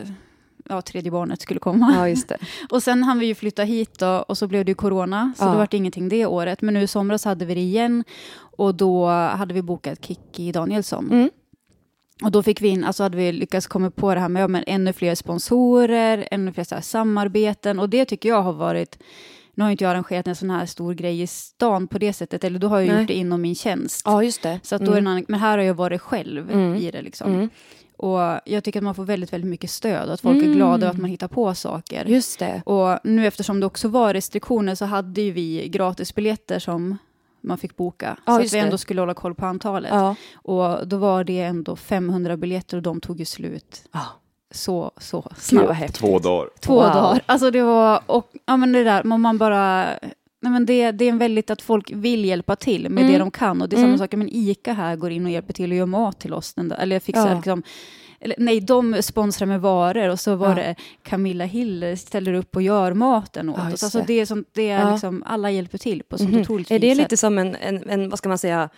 [0.68, 2.14] ja, tredje barnet skulle komma.
[2.28, 2.36] ja.
[2.70, 5.44] Och sen hann vi ju flytta hit då, och så blev det ju corona, så
[5.44, 5.50] Ja.
[5.50, 6.62] det vart ingenting det året.
[6.62, 8.04] Men nu i somras hade vi det igen
[8.56, 11.08] och då hade vi bokat Kikki Danielsson.
[11.12, 11.30] Mm.
[12.22, 14.48] Och då fick vi in, alltså hade vi lyckats komma på det här med ja,
[14.48, 18.98] men ännu fler sponsorer, ännu fler samarbeten och det tycker jag har varit
[19.56, 22.44] nu har inte jag arrangerat en sån här stor grej i stan på det sättet,
[22.44, 22.98] eller då har jag Nej.
[22.98, 24.02] gjort det inom min tjänst.
[24.04, 24.60] Ja, just det.
[24.62, 26.74] Så att då är en annan, men här har jag varit själv Mm.
[26.74, 27.02] i det.
[27.02, 27.34] Liksom.
[27.34, 27.50] Mm.
[27.96, 30.50] Och jag tycker att man får väldigt, väldigt mycket stöd och att folk Mm.
[30.50, 32.04] är glada och att man hittar på saker.
[32.04, 32.62] Just det.
[32.66, 36.98] Och nu eftersom det också var restriktioner så hade ju vi gratisbiljetter som
[37.44, 38.16] man fick boka.
[38.26, 38.58] Ja, så att vi det.
[38.58, 39.90] ändå skulle hålla koll på antalet.
[39.94, 40.14] Ja.
[40.34, 44.00] Och då var det ändå 500 biljetter och de tog ju slut ja.
[44.50, 45.94] så, så snabbt.
[45.94, 46.48] Två dagar.
[46.60, 46.82] Två Wow.
[46.82, 47.20] dagar.
[47.26, 49.86] Alltså det var, och ja men det där, man man bara...
[50.40, 53.12] Nej men det, det är en väldigt att folk vill hjälpa till med Mm.
[53.12, 53.62] det de kan.
[53.62, 53.90] Och det är Mm.
[53.90, 56.54] samma sak, men ICA här går in och hjälper till och gör mat till oss.
[56.54, 57.34] Den där, eller fixar Ja.
[57.34, 57.62] liksom,
[58.20, 60.54] eller, nej, de sponsrar med varor och så var Ja.
[60.54, 63.82] det Camilla Hiller ställer upp och gör maten åt Ja, oss.
[63.82, 64.20] Alltså det.
[64.20, 64.90] är sånt, det är Ja.
[64.92, 66.40] liksom, alla hjälper till på sånt Mhm.
[66.40, 68.68] otroligt Är det lite som en, en, en, vad ska man säga,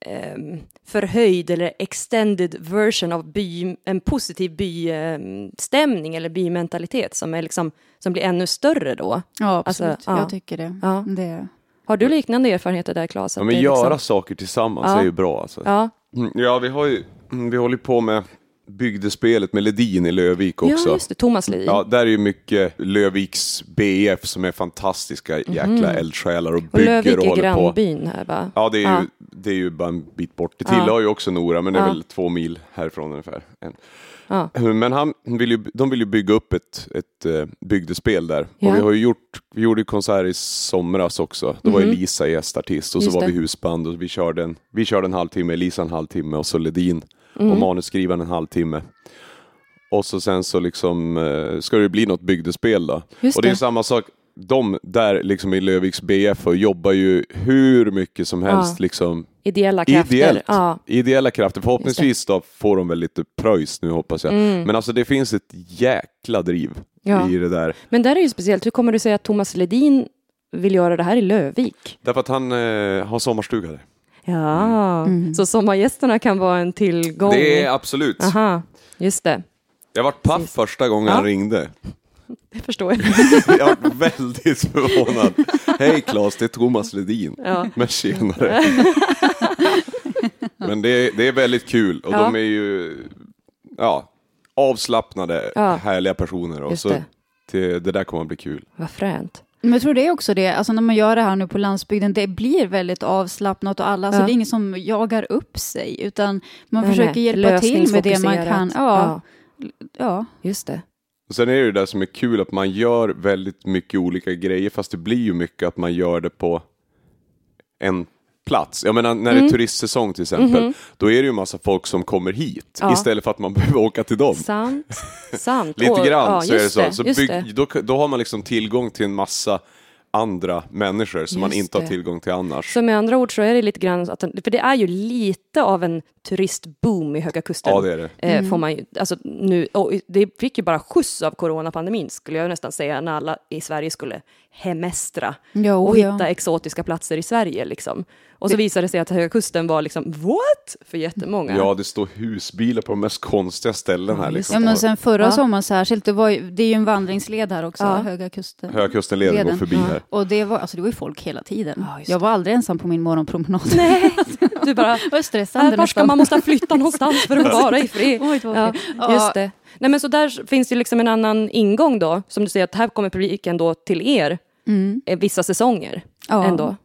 [0.00, 7.70] ehm, förhöjd eller extended version av by, en positiv bystämning eller bymentalitet som, är liksom,
[7.98, 9.22] som blir ännu större då?
[9.40, 9.90] Ja, absolut.
[9.92, 10.18] alltså, ja.
[10.18, 10.78] Jag tycker det.
[10.82, 11.04] Ja.
[11.08, 11.48] det.
[11.86, 13.36] Har du liknande erfarenheter där, Claes?
[13.36, 15.00] Ja, men är göra liksom- saker tillsammans Ja.
[15.00, 15.62] är ju bra alltså.
[15.64, 18.22] Ja, Mm, Ja, vi har ju, mm, vi håller på med
[18.66, 20.88] bygdespelet med Ledin i Lövik också.
[20.88, 21.14] ja, just det.
[21.14, 21.66] Thomas Ledin.
[21.66, 27.18] Ja, där är ju mycket Löviks BF som är fantastiska jäkla eldsjälar och och bygger
[27.18, 27.60] och är håller på.
[27.62, 28.50] grannbyn här, va?
[28.54, 29.00] Ja, det är, Ja.
[29.00, 30.54] Ju, det är ju bara en bit bort.
[30.58, 30.74] Det Ja.
[30.74, 31.92] tillhör ju också Nora, men det är Ja.
[31.92, 33.42] väl två mil härifrån ungefär.
[34.28, 34.50] Ja.
[34.74, 38.46] Men han vill ju, de vill ju bygga upp ett, ett uh, bygdespel där.
[38.58, 38.68] Ja.
[38.68, 41.56] Och vi har ju gjort, vi gjorde konsert i somras också.
[41.62, 41.94] Då var ju Mhm.
[41.96, 43.32] Lisa gästartist och Just så var det.
[43.32, 46.58] vi husband och vi körde en, vi körde en halvtimme, Lisa en halvtimme och så
[46.58, 47.02] Ledin
[47.38, 47.52] Mm.
[47.52, 48.82] och manusskrivaren en halvtimme.
[49.90, 53.02] Och så sen så liksom eh, ska det bli något bygdespel då.
[53.20, 53.56] Just och det är det.
[53.56, 58.74] samma sak, de där liksom i Löviks BF och jobbar ju hur mycket som helst
[58.78, 58.82] Ja.
[58.82, 60.14] liksom ideella krafter.
[60.16, 60.42] Ideellt.
[60.46, 60.78] Ja.
[60.86, 64.32] Ideella krafter, förhoppningsvis då får de väl lite pröjs nu hoppas jag.
[64.34, 66.70] Men alltså det finns ett jäkla driv
[67.06, 67.18] Mm.
[67.20, 67.30] Ja.
[67.30, 67.74] i det där.
[67.88, 70.06] Men där är ju speciellt, hur kommer det sig att Thomas Ledin
[70.52, 71.98] vill göra det här i Lövik?
[72.02, 73.84] Därför att han eh, har sommarstuga där.
[74.26, 77.30] Ja, så sommargästerna kan vara en tillgång.
[77.32, 78.22] Det är absolut.
[78.22, 78.62] Aha,
[78.98, 79.42] just det.
[79.92, 80.54] Jag var paff Precis.
[80.54, 81.14] första gången Ja.
[81.14, 81.70] han ringde.
[82.52, 83.00] Det förstår jag.
[83.58, 85.32] Jag var väldigt förvånad.
[85.78, 87.34] Hej Claes, det är Thomas Ledin.
[87.44, 87.66] Ja.
[87.74, 88.64] Men tjenare.
[90.56, 92.18] Men det är, det är väldigt kul och Ja.
[92.22, 92.96] de är ju
[93.78, 94.12] ja,
[94.54, 95.74] avslappnade, Ja.
[95.76, 96.62] härliga personer.
[96.62, 97.04] Och Just så det.
[97.52, 97.78] det.
[97.80, 98.64] det där kommer att bli kul.
[98.76, 99.42] Vad fränt.
[99.60, 101.58] Men jag tror det är också det, alltså när man gör det här nu på
[101.58, 104.24] landsbygden, det blir väldigt avslappnat och alla, så Ja.
[104.26, 107.24] det är ingen som jagar upp sig, utan man Nej, försöker nej.
[107.24, 108.72] hjälpa till med det man kan.
[108.74, 109.20] Ja,
[109.98, 110.24] ja.
[110.42, 110.82] just det.
[111.28, 114.32] Och sen är det ju det som är kul att man gör väldigt mycket olika
[114.32, 116.62] grejer fast det blir ju mycket att man gör det på
[117.78, 118.06] en
[118.46, 118.84] plats.
[118.84, 119.42] Jag menar när Mm.
[119.42, 120.74] det är turistsäsong till exempel, Mhm.
[120.96, 122.92] då är det ju massa folk som kommer hit Ja.
[122.92, 124.34] istället för att man behöver åka till dem.
[124.34, 124.86] Sant.
[125.38, 125.78] Sant.
[125.80, 126.92] Lite Och- grann ja, så är det så.
[126.92, 127.54] så bygg.
[127.54, 129.58] Då, då har man liksom tillgång till en massa
[130.10, 131.82] andra människor som man Just inte det.
[131.84, 132.72] har tillgång till annars.
[132.72, 135.40] Så med andra ord så är det lite grann, att, för det är ju lite
[135.64, 137.72] av en turistboom i Höga Kusten.
[137.74, 138.10] Ja, det är det.
[138.18, 142.38] Eh, får man ju, alltså nu, och det fick ju bara skjuts av coronapandemin skulle
[142.38, 146.12] jag nästan säga när alla i Sverige skulle hemestra Ja, och oh, ja.
[146.12, 148.04] hitta exotiska platser i Sverige liksom.
[148.38, 150.76] Och så visade det sig att Höga Kusten var liksom what?
[150.86, 151.56] För jättemånga.
[151.56, 154.24] Ja, det står husbilar på de mest konstiga ställen här.
[154.24, 154.54] Ja, Liksom.
[154.54, 155.30] Ja, men sen förra Ja.
[155.30, 157.96] sommaren särskilt, det, var ju, det är ju en vandringsled här också, Ja.
[157.96, 158.70] Höga Kusten.
[158.74, 159.58] Höga Kusten-leden går Leden.
[159.58, 160.02] förbi här.
[160.10, 161.84] Och det var, alltså det var ju folk hela tiden.
[161.88, 163.60] Ja, jag var aldrig ensam på min morgonpromenad.
[163.76, 164.14] Nej,
[164.64, 165.18] du bara, var
[165.54, 168.20] här, var ska man måste flytta någonstans för att vara i fred.
[168.22, 168.72] Oj, Ja,
[169.12, 169.50] just det.
[169.78, 172.74] Nej, men så där finns det liksom en annan ingång då, som du säger att
[172.74, 175.02] här kommer publiken då till er Mm.
[175.06, 176.44] eh, vissa säsonger Ja.
[176.44, 176.76] ändå.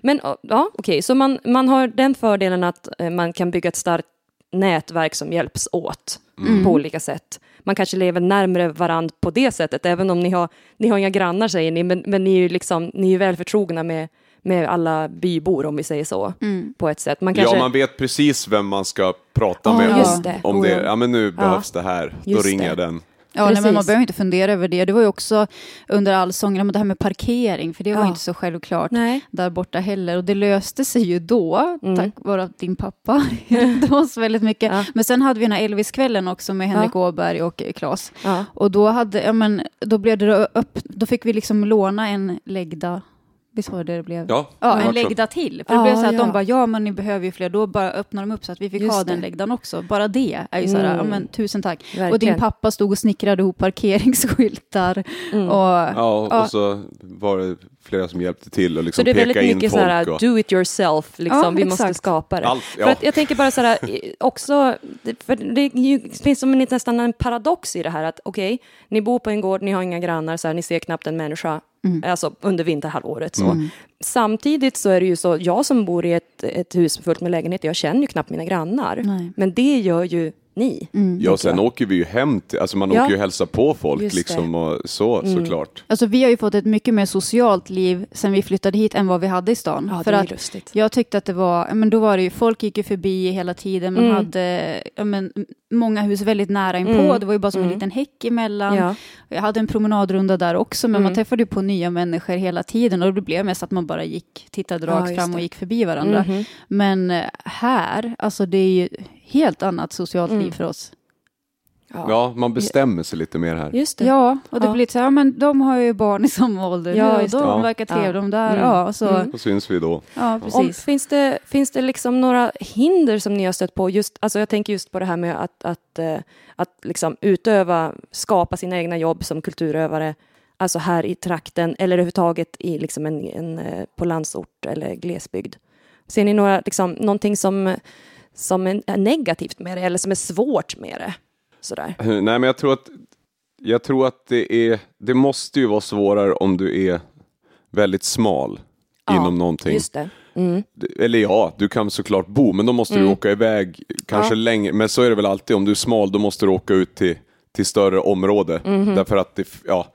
[0.00, 3.76] Men ja, okej, så man, man har den fördelen att eh, man kan bygga ett
[3.76, 4.08] starkt
[4.52, 6.64] nätverk som hjälps åt Mm.
[6.64, 7.40] på olika sätt.
[7.60, 11.10] Man kanske lever närmare varandra på det sättet, även om ni har, ni har inga
[11.10, 14.08] grannar säger ni, men, men ni är ju liksom, ni är ju väl förtrogna med,
[14.42, 16.74] med alla bybor om vi säger så, Mm.
[16.78, 17.20] på ett sätt.
[17.20, 20.40] Man kanske, Ja, man vet precis vem man ska prata Ja, med just om, det.
[20.42, 20.70] om Oh, det.
[20.70, 20.82] ja.
[20.82, 22.14] Ja, men nu behövs det här.
[22.24, 22.68] Då Just ringer det.
[22.68, 23.00] jag den.
[23.32, 24.84] Ja, nej, men man behöver inte fundera över det.
[24.84, 25.46] Det var ju också
[25.88, 28.08] under allsången, det här med parkering, för det var Ja.
[28.08, 29.20] inte så självklart Nej.
[29.30, 30.16] där borta heller.
[30.16, 31.96] Och det löste sig ju då, Mm.
[31.96, 34.72] tack vare att din pappa hjälpte oss väldigt mycket.
[34.72, 34.84] Ja.
[34.94, 38.12] Men sen hade vi den här Elvis-kvällen också med Henrik Åberg och Claes.
[38.24, 38.44] Ja.
[38.54, 42.40] Och då, hade, ja, men, då blev det upp, då fick vi liksom låna en
[42.44, 43.02] läggda,
[43.58, 44.26] visst var det det blev?
[44.28, 44.92] Ja, Ja, en så.
[44.92, 45.62] läggda till.
[45.66, 46.18] För det Ja, blev så att ja.
[46.18, 47.48] de bara, ja men ni behöver ju fler.
[47.48, 49.12] Då bara öppnade de upp så att vi fick Just ha det.
[49.12, 49.82] den läggdan också.
[49.82, 50.96] Bara det är ju så här, Mm.
[50.96, 51.78] ja men tusen tack.
[51.78, 52.38] Och din Verkligen.
[52.38, 55.04] pappa stod och snickrade ihop parkeringsskyltar.
[55.32, 55.48] Mm.
[55.48, 56.42] Och, Ja, och, Ja.
[56.42, 59.42] och så var det flera som hjälpte till och Så liksom det är peka väldigt
[59.50, 59.82] in mycket folk.
[59.82, 61.40] så här, och, do it yourself, liksom.
[61.44, 61.96] Ja, vi måste exakt.
[61.96, 62.46] skapa det.
[62.46, 62.90] allt, För ja.
[62.90, 63.78] att jag tänker bara så här,
[64.20, 65.70] också, det- för det
[66.22, 69.40] finns som en, nästan en paradox i det här att okej, ni bor på en
[69.40, 71.60] gård, ni har inga grannar, så här, ni ser knappt en människa,
[72.04, 73.36] alltså under vinterhalvåret.
[73.36, 73.44] Så.
[73.44, 73.68] Mm.
[74.00, 77.30] Samtidigt så är det ju så, jag som bor i ett, ett hus fullt med
[77.30, 79.02] lägenheter, jag känner ju knappt mina grannar.
[79.04, 79.32] Nej.
[79.36, 80.88] Men det gör ju ni.
[81.20, 83.02] Ja, sen åker vi ju hem till, alltså man Ja.
[83.02, 85.84] åker ju och hälsar på folk Just liksom och så såklart.
[85.86, 89.06] Alltså vi har ju fått ett mycket mer socialt liv sen vi flyttade hit än
[89.06, 89.90] vad vi hade i stan.
[89.92, 90.70] Ja, För det är att lustigt.
[90.72, 93.30] jag tyckte att det var, ja, men då var det ju, folk gick ju förbi
[93.30, 94.16] hela tiden, man Mm.
[94.16, 95.32] hade ja, men,
[95.70, 97.20] många hus väldigt nära inpå, Mm.
[97.20, 97.76] det var ju bara som en Mm.
[97.78, 98.74] liten häck emellan.
[98.76, 98.94] Ja.
[99.28, 101.02] Jag hade en promenadrunda där också, men Mm.
[101.02, 104.04] man träffade ju på nya människor hela tiden och det blev mest att man bara
[104.04, 105.42] gick, tittade Ja, rakt just fram och det.
[105.42, 106.24] gick förbi varandra.
[106.28, 106.44] Mhm.
[106.68, 108.88] Men eh, här, alltså det är ju
[109.28, 110.44] helt annat socialt Mm.
[110.44, 110.92] liv för oss.
[111.94, 113.70] Ja, man bestämmer sig lite mer här.
[113.72, 114.04] Just det.
[114.04, 114.72] Ja, och det Ja.
[114.72, 117.32] blir lite så här, ja, men de har ju barn i samma ålder Ja, just
[117.32, 117.38] det.
[117.40, 117.58] de Ja.
[117.58, 118.12] verkar trevliga, Ja.
[118.12, 118.60] de där, Mm.
[118.60, 119.30] ja, så, Mm.
[119.30, 120.02] Då syns vi då.
[120.14, 120.84] ja, Om, precis.
[120.84, 123.90] finns, det, finns det liksom några hinder som ni har stött på?
[123.90, 126.16] Just, alltså jag tänker just på det här med att, att, eh,
[126.56, 130.14] att liksom utöva, skapa sina egna jobb som kulturövare,
[130.56, 135.56] alltså här i trakten eller överhuvudtaget i liksom en, en, eh, på landsort eller glesbygd.
[136.06, 137.74] Ser ni några, liksom, någonting som,
[138.38, 141.14] som är negativt med det eller som är svårt med det?
[141.60, 141.94] Sådär.
[142.04, 142.88] Nej, men jag tror att
[143.60, 147.00] jag tror att det är, det måste ju vara svårare om du är
[147.70, 148.60] väldigt smal
[149.06, 149.78] Ja, inom någonting.
[150.34, 150.62] Mm.
[150.98, 153.12] Eller ja, du kan såklart bo, men då måste du Mm.
[153.12, 154.38] åka iväg kanske Ja.
[154.38, 154.72] längre.
[154.72, 156.94] Men så är det väl alltid, om du är smal då måste du åka ut
[156.94, 157.18] till,
[157.52, 158.60] till större område.
[158.64, 158.94] Mhm.
[158.94, 159.86] Därför att det, ja,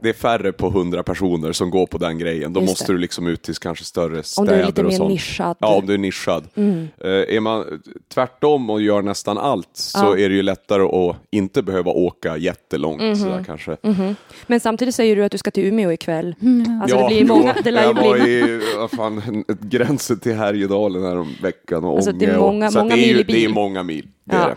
[0.00, 2.52] det är färre på 100 personer som går på den grejen.
[2.52, 2.92] Då Just måste det.
[2.92, 5.10] du liksom ut till kanske större Om städer du är lite och mer sånt.
[5.10, 5.56] nischad.
[5.60, 6.44] Ja, om du är nischad.
[6.54, 6.88] Mm.
[7.00, 7.80] Eh, är man
[8.14, 10.18] tvärtom och gör nästan allt så Ja.
[10.18, 13.16] är det ju lättare att inte behöva åka jättelångt Mhm.
[13.16, 13.76] sådär kanske.
[14.46, 16.34] Men samtidigt säger du att du ska till Umeå ikväll.
[16.42, 16.80] Mm.
[16.80, 18.30] Alltså ja, det blir många, det jag var bli...
[18.32, 22.66] i vad fan, gränsen till Härjedalen här om veckan och Alltså, det är Ånge många-
[22.66, 23.36] och, så att många det är, mil ju, i bil.
[23.36, 24.08] Det är många mil.
[24.24, 24.42] Det, Ja.
[24.42, 24.56] är det.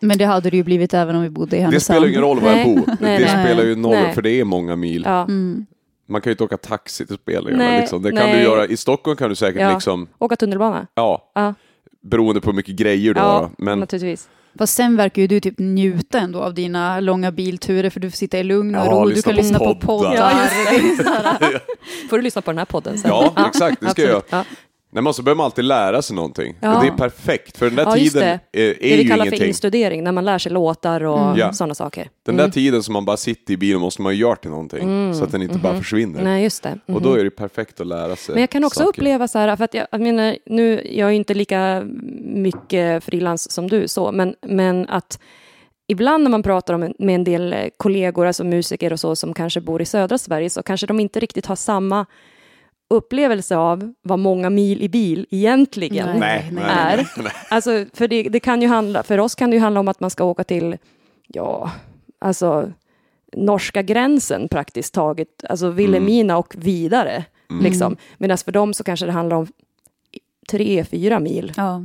[0.00, 1.82] Men det hade det ju blivit även om vi bodde i det Härnösand.
[1.96, 2.82] spelar ingen roll var jag bor.
[2.86, 3.44] Nej, det nej.
[3.44, 5.02] spelar ju noll för det är många mil.
[5.06, 5.22] Ja.
[5.22, 5.66] Mm.
[6.08, 7.64] Man kan ju inte åka taxi till spelningarna.
[7.64, 8.02] Nej, Liksom.
[8.02, 8.36] Det kan nej.
[8.36, 8.66] du göra.
[8.66, 9.72] I Stockholm kan du säkert Ja.
[9.74, 10.86] liksom, Åka tunnelbana?
[10.94, 11.54] ja, Ja,
[12.02, 13.50] beroende på hur mycket grejer du ja har.
[13.58, 14.28] Men naturligtvis.
[14.58, 18.16] Fast sen verkar ju du typ njuta ändå av dina långa bilturer för du får
[18.16, 20.14] sitta i lugn och Ja, ro, du kan på lyssna på poddar.
[21.40, 21.58] Ja,
[22.10, 23.10] Får du lyssna på den här podden sen?
[23.10, 24.22] Ja, exakt, det ska jag.
[24.92, 26.54] Nej, men så behöver man alltid lära sig någonting.
[26.60, 26.76] Ja.
[26.76, 28.22] Och det är perfekt, för den där Ja, tiden
[28.52, 28.60] det.
[28.62, 29.48] är, är Det ju vi kallar för ingenting.
[29.48, 31.38] instudering, när man lär sig låtar och Mm.
[31.38, 31.52] Ja.
[31.52, 32.08] sådana saker.
[32.26, 34.82] Den där tiden som man bara sitter i bilen måste man ju göra till någonting,
[34.82, 35.14] Mm.
[35.14, 36.22] så att den inte bara försvinner.
[36.22, 36.78] Nej, just det.
[36.86, 38.88] Och då är det perfekt att lära sig Men jag kan också saker.
[38.88, 41.82] uppleva så här, för att jag, jag menar, nu, jag är ju inte lika
[42.24, 45.18] mycket frilans som du så, men, men att
[45.88, 49.60] ibland när man pratar om, med en del kollegor, alltså musiker och så, som kanske
[49.60, 52.06] bor i södra Sverige, så kanske de inte riktigt har samma
[52.90, 56.18] upplevelse av vad många mil i bil egentligen Nej.
[56.18, 56.96] Nej, nej, är.
[56.96, 57.32] nej, nej.
[57.48, 60.00] Alltså, för det, det kan ju handla, för oss kan det ju handla om att
[60.00, 60.76] man ska åka till,
[61.26, 61.70] ja,
[62.18, 62.72] alltså
[63.32, 67.24] norska gränsen praktiskt taget, alltså Vilhelmina och vidare.
[67.62, 67.96] Liksom.
[68.18, 69.46] Medan för dem så kanske det handlar om
[70.50, 71.52] tre, fyra mil.
[71.56, 71.84] ja.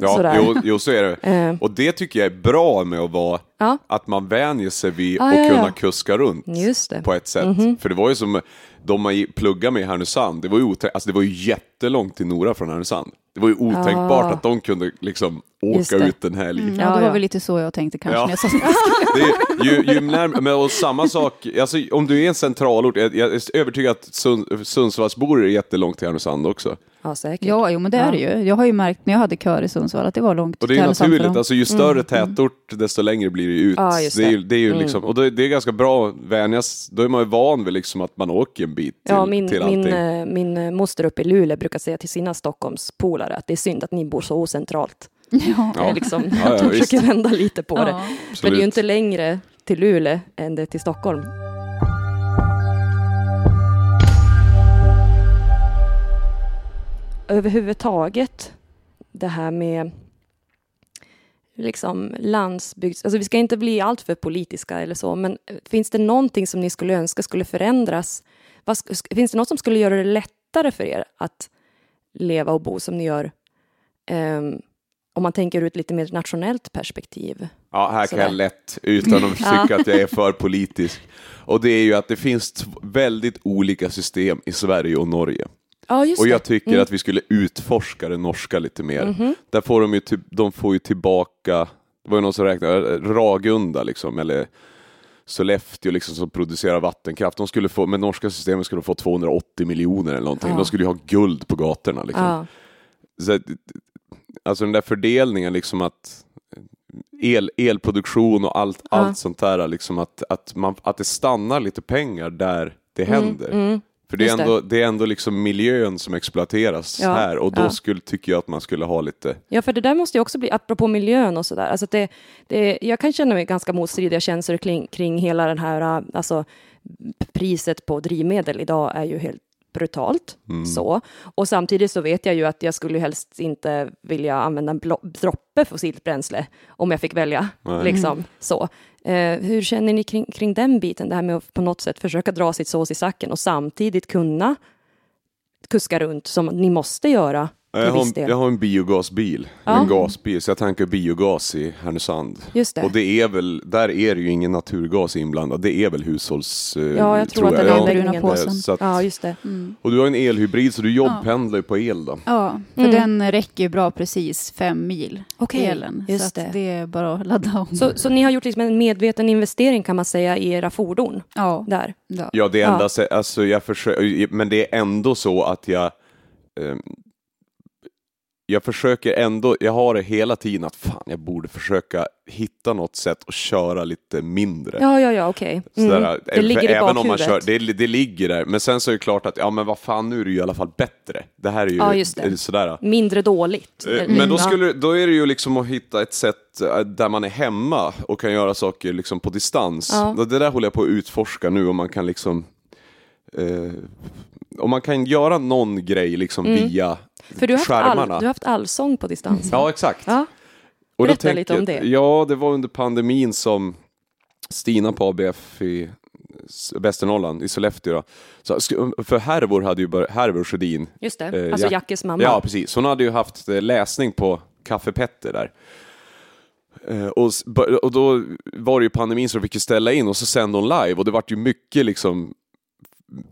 [0.00, 0.40] Ja, Sådär.
[0.42, 1.16] jo, jo, så är det.
[1.28, 4.90] Eh, Och det tycker jag är bra med att vara, ja, att man vänjer sig
[4.90, 5.48] vid Ah, att ja, ja.
[5.50, 7.02] kunna kuska runt just det.
[7.02, 7.46] på ett sätt.
[7.46, 7.76] Mhm.
[7.76, 8.40] För det var ju som
[8.84, 12.16] de man pluggade med i Härnösand, det var ju, oträ- alltså det var ju jättelångt
[12.16, 13.10] till Nora från Härnösand.
[13.34, 14.28] Det var ju otänkbart Ah.
[14.28, 16.04] att de kunde liksom åka det.
[16.08, 16.62] ut en helg.
[16.62, 17.12] Mm, Ja, ja, det var ja.
[17.12, 18.26] väl lite så jag tänkte kanske Ja.
[18.26, 18.48] när jag sa
[19.14, 22.96] Det är, ju, ju närmare, men och samma sak, alltså, om du är en centralort,
[22.96, 26.76] jag, jag är övertygad att Sund, Sundsvallsbor är jättelångt till Härnösand också.
[27.08, 27.48] Ja, säkert.
[27.48, 28.42] Ja, jo men det är det ju.
[28.48, 30.68] Jag har ju märkt när jag hade kör i Sundsvall att det var långt Och
[30.68, 33.78] det är naturligt, alltså ju större tätort desto längre blir det ju ut.
[33.78, 34.24] Mm, Ja, just det.
[34.24, 34.44] är ju, det.
[34.44, 34.78] det är ju Mm.
[34.78, 37.74] liksom, och då, det är ganska bra att vänjas, då är man ju van vid
[37.74, 39.80] liksom att man åker en bit till, Ja, min, till allting.
[39.80, 43.54] min, eh, min eh, moster uppe i Luleå brukar säga till sina Stockholmspolare att det
[43.54, 45.08] är synd att ni bor så ocentralt.
[45.30, 45.72] Ja.
[45.76, 46.84] Det är Liksom, Ja, ja, de visst.
[46.90, 47.80] försöker vända lite på det.
[47.90, 47.98] Ja.
[47.98, 48.58] För det är Absolut.
[48.60, 51.22] ju inte längre till Luleå än det är till Stockholm.
[57.28, 58.52] Överhuvudtaget,
[59.12, 59.90] det här med
[61.56, 63.04] liksom landsbygds...
[63.04, 65.38] Alltså vi ska inte bli alltför politiska eller så, men
[65.68, 68.22] finns det någonting som ni skulle önska skulle förändras?
[68.64, 68.78] Vad,
[69.10, 71.50] finns det något som skulle göra det lättare för er att
[72.14, 73.30] leva och bo som ni gör?
[74.08, 74.60] ehm,
[75.12, 77.48] om man tänker ur ett lite mer nationellt perspektiv.
[77.72, 78.22] Ja, här kan Sådär.
[78.22, 81.00] jag lätt, utan att tycka att jag är för politisk.
[81.44, 85.46] Och det är ju att det finns väldigt olika system i Sverige och Norge.
[85.88, 86.30] Ja, just Och det.
[86.30, 86.82] jag tycker Mm.
[86.82, 89.06] att vi skulle utforska det norska lite mer.
[89.06, 89.34] Mhm.
[89.50, 91.68] Där får de ju, ty- de får ju tillbaka,
[92.04, 94.46] det var ju någon som räknade, Ragunda liksom, eller
[95.26, 97.36] Sollefteå liksom, som producerar vattenkraft.
[97.38, 100.50] De skulle få, med norska systemet skulle de få 280 miljoner eller någonting.
[100.50, 100.56] Ja.
[100.56, 102.02] De skulle ju ha guld på gatorna.
[102.02, 102.24] Liksom.
[102.24, 102.46] Ja,
[103.22, 103.38] Så,
[104.42, 106.24] alltså den där fördelningen, liksom att
[107.22, 108.96] el, elproduktion och allt, Ja.
[108.96, 113.48] allt sånt där, liksom att, att, man, att det stannar lite pengar där det händer.
[113.50, 113.80] mm.
[114.10, 114.42] För det är, Just det.
[114.42, 117.70] ändå, det är ändå liksom miljön som exploateras Ja, här och då ja.
[117.70, 119.36] skulle, tycker jag att man skulle ha lite...
[119.48, 122.08] Ja, för det där måste ju också bli, apropå miljön och sådär, alltså att det,
[122.46, 126.44] det, jag kan känna mig ganska motstridiga känslor kring, kring hela den här, äh, alltså
[127.32, 129.42] priset på drivmedel idag är ju helt
[129.78, 130.36] brutalt.
[130.48, 130.66] Mm.
[130.66, 131.00] Så.
[131.34, 135.64] Och samtidigt så vet jag ju att jag skulle helst inte vilja använda en droppe
[135.64, 137.48] fossilt bränsle om jag fick välja.
[137.62, 137.84] Nej.
[137.84, 138.68] Liksom, så.
[139.04, 141.98] Eh, hur känner ni kring, kring den biten, det här med att på något sätt
[141.98, 144.56] försöka dra sitt sås i sacken och samtidigt kunna
[145.68, 147.48] kuska runt som ni måste göra
[147.84, 149.80] Jag har, en, jag har en biogasbil, Ja.
[149.80, 152.38] en gasbil, så jag tankar biogas i Härnösand.
[152.52, 152.82] Just det.
[152.82, 156.76] Och det är väl, där är det ju ingen naturgas inblandad, det är väl hushålls...
[156.76, 157.72] eh, Ja, jag tror, att den Ja.
[157.80, 158.12] anläggningen...
[158.12, 158.52] Bruna påsen.
[158.54, 159.36] Så att, Ja, just det.
[159.44, 159.74] Mm.
[159.82, 162.18] Och du har en elhybrid så du jobbpendlar ju på el då.
[162.24, 162.92] Ja, för Mm.
[163.18, 166.04] den räcker ju bra precis fem mil, Okej, elen.
[166.08, 166.50] just så att det.
[166.52, 167.76] det är bara att ladda om.
[167.76, 171.22] Så, så ni har gjort liksom en medveten investering kan man säga i era fordon
[171.34, 171.94] ja, där?
[172.06, 172.30] ja.
[172.32, 172.72] Ja, det är Ja.
[172.72, 175.90] enda, sä- alltså jag försöker, men det är ändå så att jag
[176.60, 176.82] ehm,
[178.50, 182.96] jag försöker ändå, jag har det hela tiden att fan, jag borde försöka hitta något
[182.96, 184.78] sätt att köra lite mindre.
[184.80, 185.62] Ja, ja, ja, okej.
[185.76, 185.90] Mm.
[185.90, 187.44] Sådär, Det ligger i även om man bakhuvudet.
[187.44, 189.78] kör, det, det ligger där, men sen så är det klart att, ja men vad
[189.78, 191.24] fan, nu är det ju i alla fall bättre.
[191.36, 192.22] Det här är ju Ja, just det.
[192.22, 192.78] är sådär.
[192.80, 193.86] Mindre dåligt.
[193.86, 196.78] Eh, Mm, Men då, skulle, då är det ju liksom att hitta ett sätt eh,
[196.78, 199.90] där man är hemma och kan göra saker liksom på distans.
[199.92, 200.14] Ja.
[200.18, 202.44] Det det där håller jag på att utforska nu, om man kan liksom
[203.32, 203.72] eh,
[204.58, 206.98] om man kan göra någon grej liksom via
[207.30, 207.38] Mm.
[207.40, 208.18] För du har, haft all, skärmarna.
[208.18, 209.48] du har haft allsång på distans.
[209.52, 210.00] Ja, exakt.
[210.06, 210.26] Ja.
[210.98, 211.80] Och då Berätta tänker lite om det.
[211.84, 213.74] Ja, det var under pandemin som
[214.50, 215.90] Stina på ABF i
[216.80, 217.92] Västernorrland, i Sollefteå.
[217.94, 218.02] Då.
[218.42, 222.22] Så, för Hervor hade ju börjat, Hervor Sjödin, Just det, Eh, alltså Jack- Jackes mamma.
[222.22, 222.74] Ja, precis.
[222.74, 225.52] Hon hade ju haft eh, läsning på Café Petter där.
[226.88, 230.08] Eh, Och, bör- och då var det ju pandemin så de fick ju ställa in
[230.08, 232.34] och så sände hon live och det vart ju mycket liksom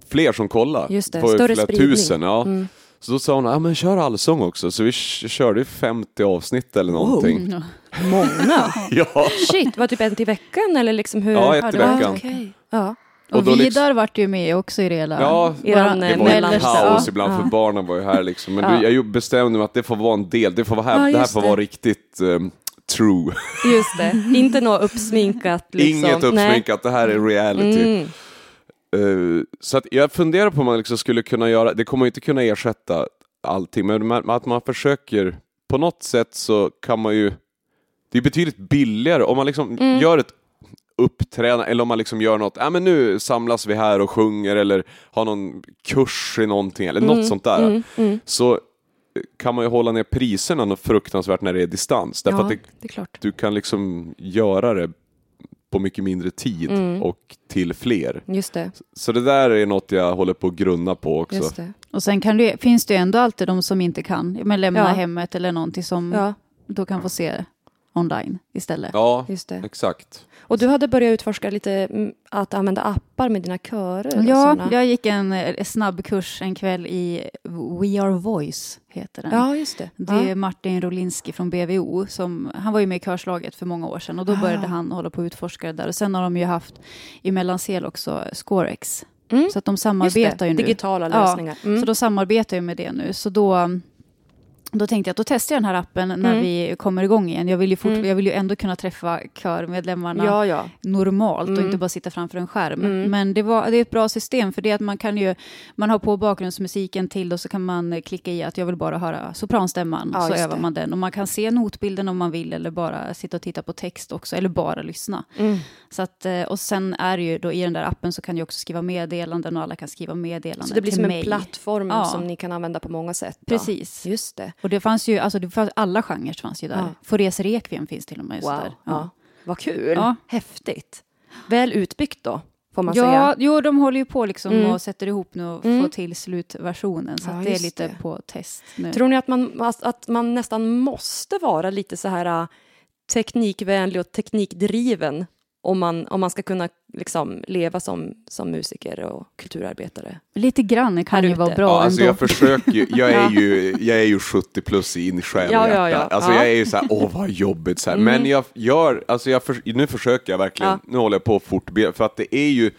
[0.09, 0.95] fler som kollade.
[0.95, 1.89] Just det, större flera spridning.
[1.89, 2.23] tusen.
[2.23, 2.43] Ja.
[2.43, 2.69] Mm.
[3.01, 4.71] Så då sa hon, ja men kör allsång också.
[4.71, 7.49] Så vi körde 50 avsnitt eller någonting.
[7.51, 7.63] Ja.
[8.11, 8.75] Många.
[8.91, 11.33] Ja, Shit, var det typ en till veckan eller liksom hur?
[11.33, 12.13] Ja, ett i veckan.
[12.17, 12.53] Okej.
[12.71, 12.95] Ja.
[13.31, 15.21] Och, Och då Vidar liksom- vart ju med också i det hela.
[15.21, 17.01] Ja, Eran, eh, det var ju ja.
[17.09, 17.39] ibland Ja.
[17.43, 18.55] för barnen var ju här liksom.
[18.55, 18.89] Men Ja.
[18.89, 21.19] jag bestämde mig att det får vara en del, det, får vara här, Ja, det
[21.19, 21.47] här får det.
[21.49, 22.51] vara riktigt ehm,
[22.97, 23.33] true.
[23.75, 25.67] Just det, inte något uppsminkat.
[25.73, 26.05] Liksom.
[26.11, 27.65] Inget uppsminkat, det här är reality.
[27.65, 27.97] Nej.
[27.97, 28.09] Mm.
[28.97, 32.21] Eh, så att jag funderar på om man liksom skulle kunna göra, det kommer inte
[32.21, 33.07] kunna ersätta
[33.43, 35.37] allting, men att man försöker,
[35.69, 37.33] på något sätt så kan man ju,
[38.13, 39.99] det är betydligt billigare om man liksom Mm.
[40.01, 40.33] gör ett
[40.99, 44.57] uppträdande eller om man liksom gör något, ja men nu samlas vi här och sjunger
[44.57, 47.67] eller har någon kurs i någonting eller något sånt där.
[47.67, 48.19] Mm, mm.
[48.25, 48.59] Så eh,
[49.37, 52.23] kan man ju hålla ner priserna något fruktansvärt när det är distans.
[52.23, 54.91] Därför Ja, att det, det du kan liksom göra det
[55.71, 57.03] på mycket mindre tid Mm.
[57.03, 58.23] och till fler.
[58.27, 58.71] Just det.
[58.93, 61.37] Så det där är något jag håller på att grunna på också.
[61.37, 61.73] Just det.
[61.91, 64.81] Och sen kan det, finns det ju ändå alltid de som inte kan, men lämna
[64.81, 64.87] Ja.
[64.87, 66.35] hemmet eller någonting som Ja,
[66.67, 67.45] då kan få se
[67.93, 68.91] online istället.
[68.93, 69.63] Ja, just det.
[69.65, 70.27] exakt.
[70.49, 74.19] Och du hade börjat utforska lite mm, att använda appar med dina körer?
[74.19, 77.31] och Ja, jag gick en eh, snabbkurs en kväll i
[77.81, 79.31] We Are Voice, heter den.
[79.33, 79.91] ja just det.
[79.97, 83.87] Det är Martin Rolinski från BVO, som, han var ju med i körslaget för många
[83.87, 84.37] år sedan och då Ah.
[84.41, 85.89] började han hålla på att utforska det där.
[85.89, 86.75] Och sen har de ju haft
[87.23, 89.51] i Mellansel också Scorex, Mm.
[89.51, 90.57] så att de samarbetar ju nu.
[90.63, 91.59] Digitala Ja, lösningar.
[91.65, 91.81] Mm.
[91.81, 93.13] Så då samarbetar jag med det nu.
[93.13, 93.71] Så då,
[94.73, 96.41] då tänkte jag att då testar jag den här appen när Mm.
[96.43, 97.49] vi kommer igång igen.
[97.49, 98.05] Jag vill, ju fort, Mm.
[98.05, 100.69] jag vill ju ändå kunna träffa körmedlemmarna ja, ja.
[100.81, 101.65] normalt och Mm.
[101.67, 102.81] inte bara sitta framför en skärm.
[102.85, 103.11] Mm.
[103.11, 105.35] Men det, var, det är ett bra system för det är att man kan ju,
[105.75, 108.77] man har på bakgrundsmusiken till och så kan man eh, klicka i att jag vill
[108.77, 110.63] bara höra sopranstämman, Ja, så övar det.
[110.63, 110.93] man den.
[110.93, 114.13] Och man kan se notbilden om man vill eller bara sitta och titta på text
[114.13, 115.25] också, eller bara lyssna.
[115.39, 115.59] Mm.
[115.91, 118.37] Så att, eh, och sen är det ju då i den där appen så kan
[118.37, 121.19] du också skriva meddelanden och alla kan skriva meddelanden Så det blir till som mig.
[121.19, 122.05] en plattform Ja.
[122.05, 123.39] som ni kan använda på många sätt?
[123.41, 123.55] Då.
[123.55, 124.07] Precis.
[124.07, 124.53] Just det.
[124.63, 126.77] Och det fanns ju, alltså det fanns, alla genrer fanns ju där.
[126.77, 126.89] Ja.
[127.03, 128.37] Fores Requiem finns till och med.
[128.37, 128.61] just Wow.
[128.61, 128.73] Där.
[128.85, 129.11] Ja.
[129.45, 129.93] Vad kul.
[129.97, 130.15] Ja.
[130.27, 131.03] Häftigt.
[131.49, 132.41] Väl utbyggt då,
[132.75, 133.35] får man Ja, säga.
[133.39, 134.71] jo, de håller ju på liksom Mm.
[134.71, 135.83] och sätter ihop nu och Mm.
[135.83, 137.19] får till slutversionen.
[137.19, 137.95] Så Ja, det är lite det.
[138.03, 138.93] på test nu.
[138.93, 142.47] Tror ni att man, att- att man nästan måste vara lite så här äh,
[143.13, 145.27] teknikvänlig och teknikdriven
[145.67, 150.21] om man, om man ska kunna liksom leva som, som musiker och kulturarbetare?
[150.35, 152.09] Lite grann kan ju vara bra Ja, alltså ändå.
[152.09, 155.49] jag försöker ju, jag är ju, jag är ju 70 plus i in i själ
[155.49, 155.97] och Ja, ja, ja.
[155.99, 156.37] Alltså Ja.
[156.37, 157.97] jag är ju så här, åh vad jobbigt så här.
[157.97, 158.05] Mm.
[158.23, 160.79] Men jag gör, alltså jag för, nu försöker jag verkligen, Ja.
[160.89, 162.71] nu håller jag på att fortbilda, för att det är ju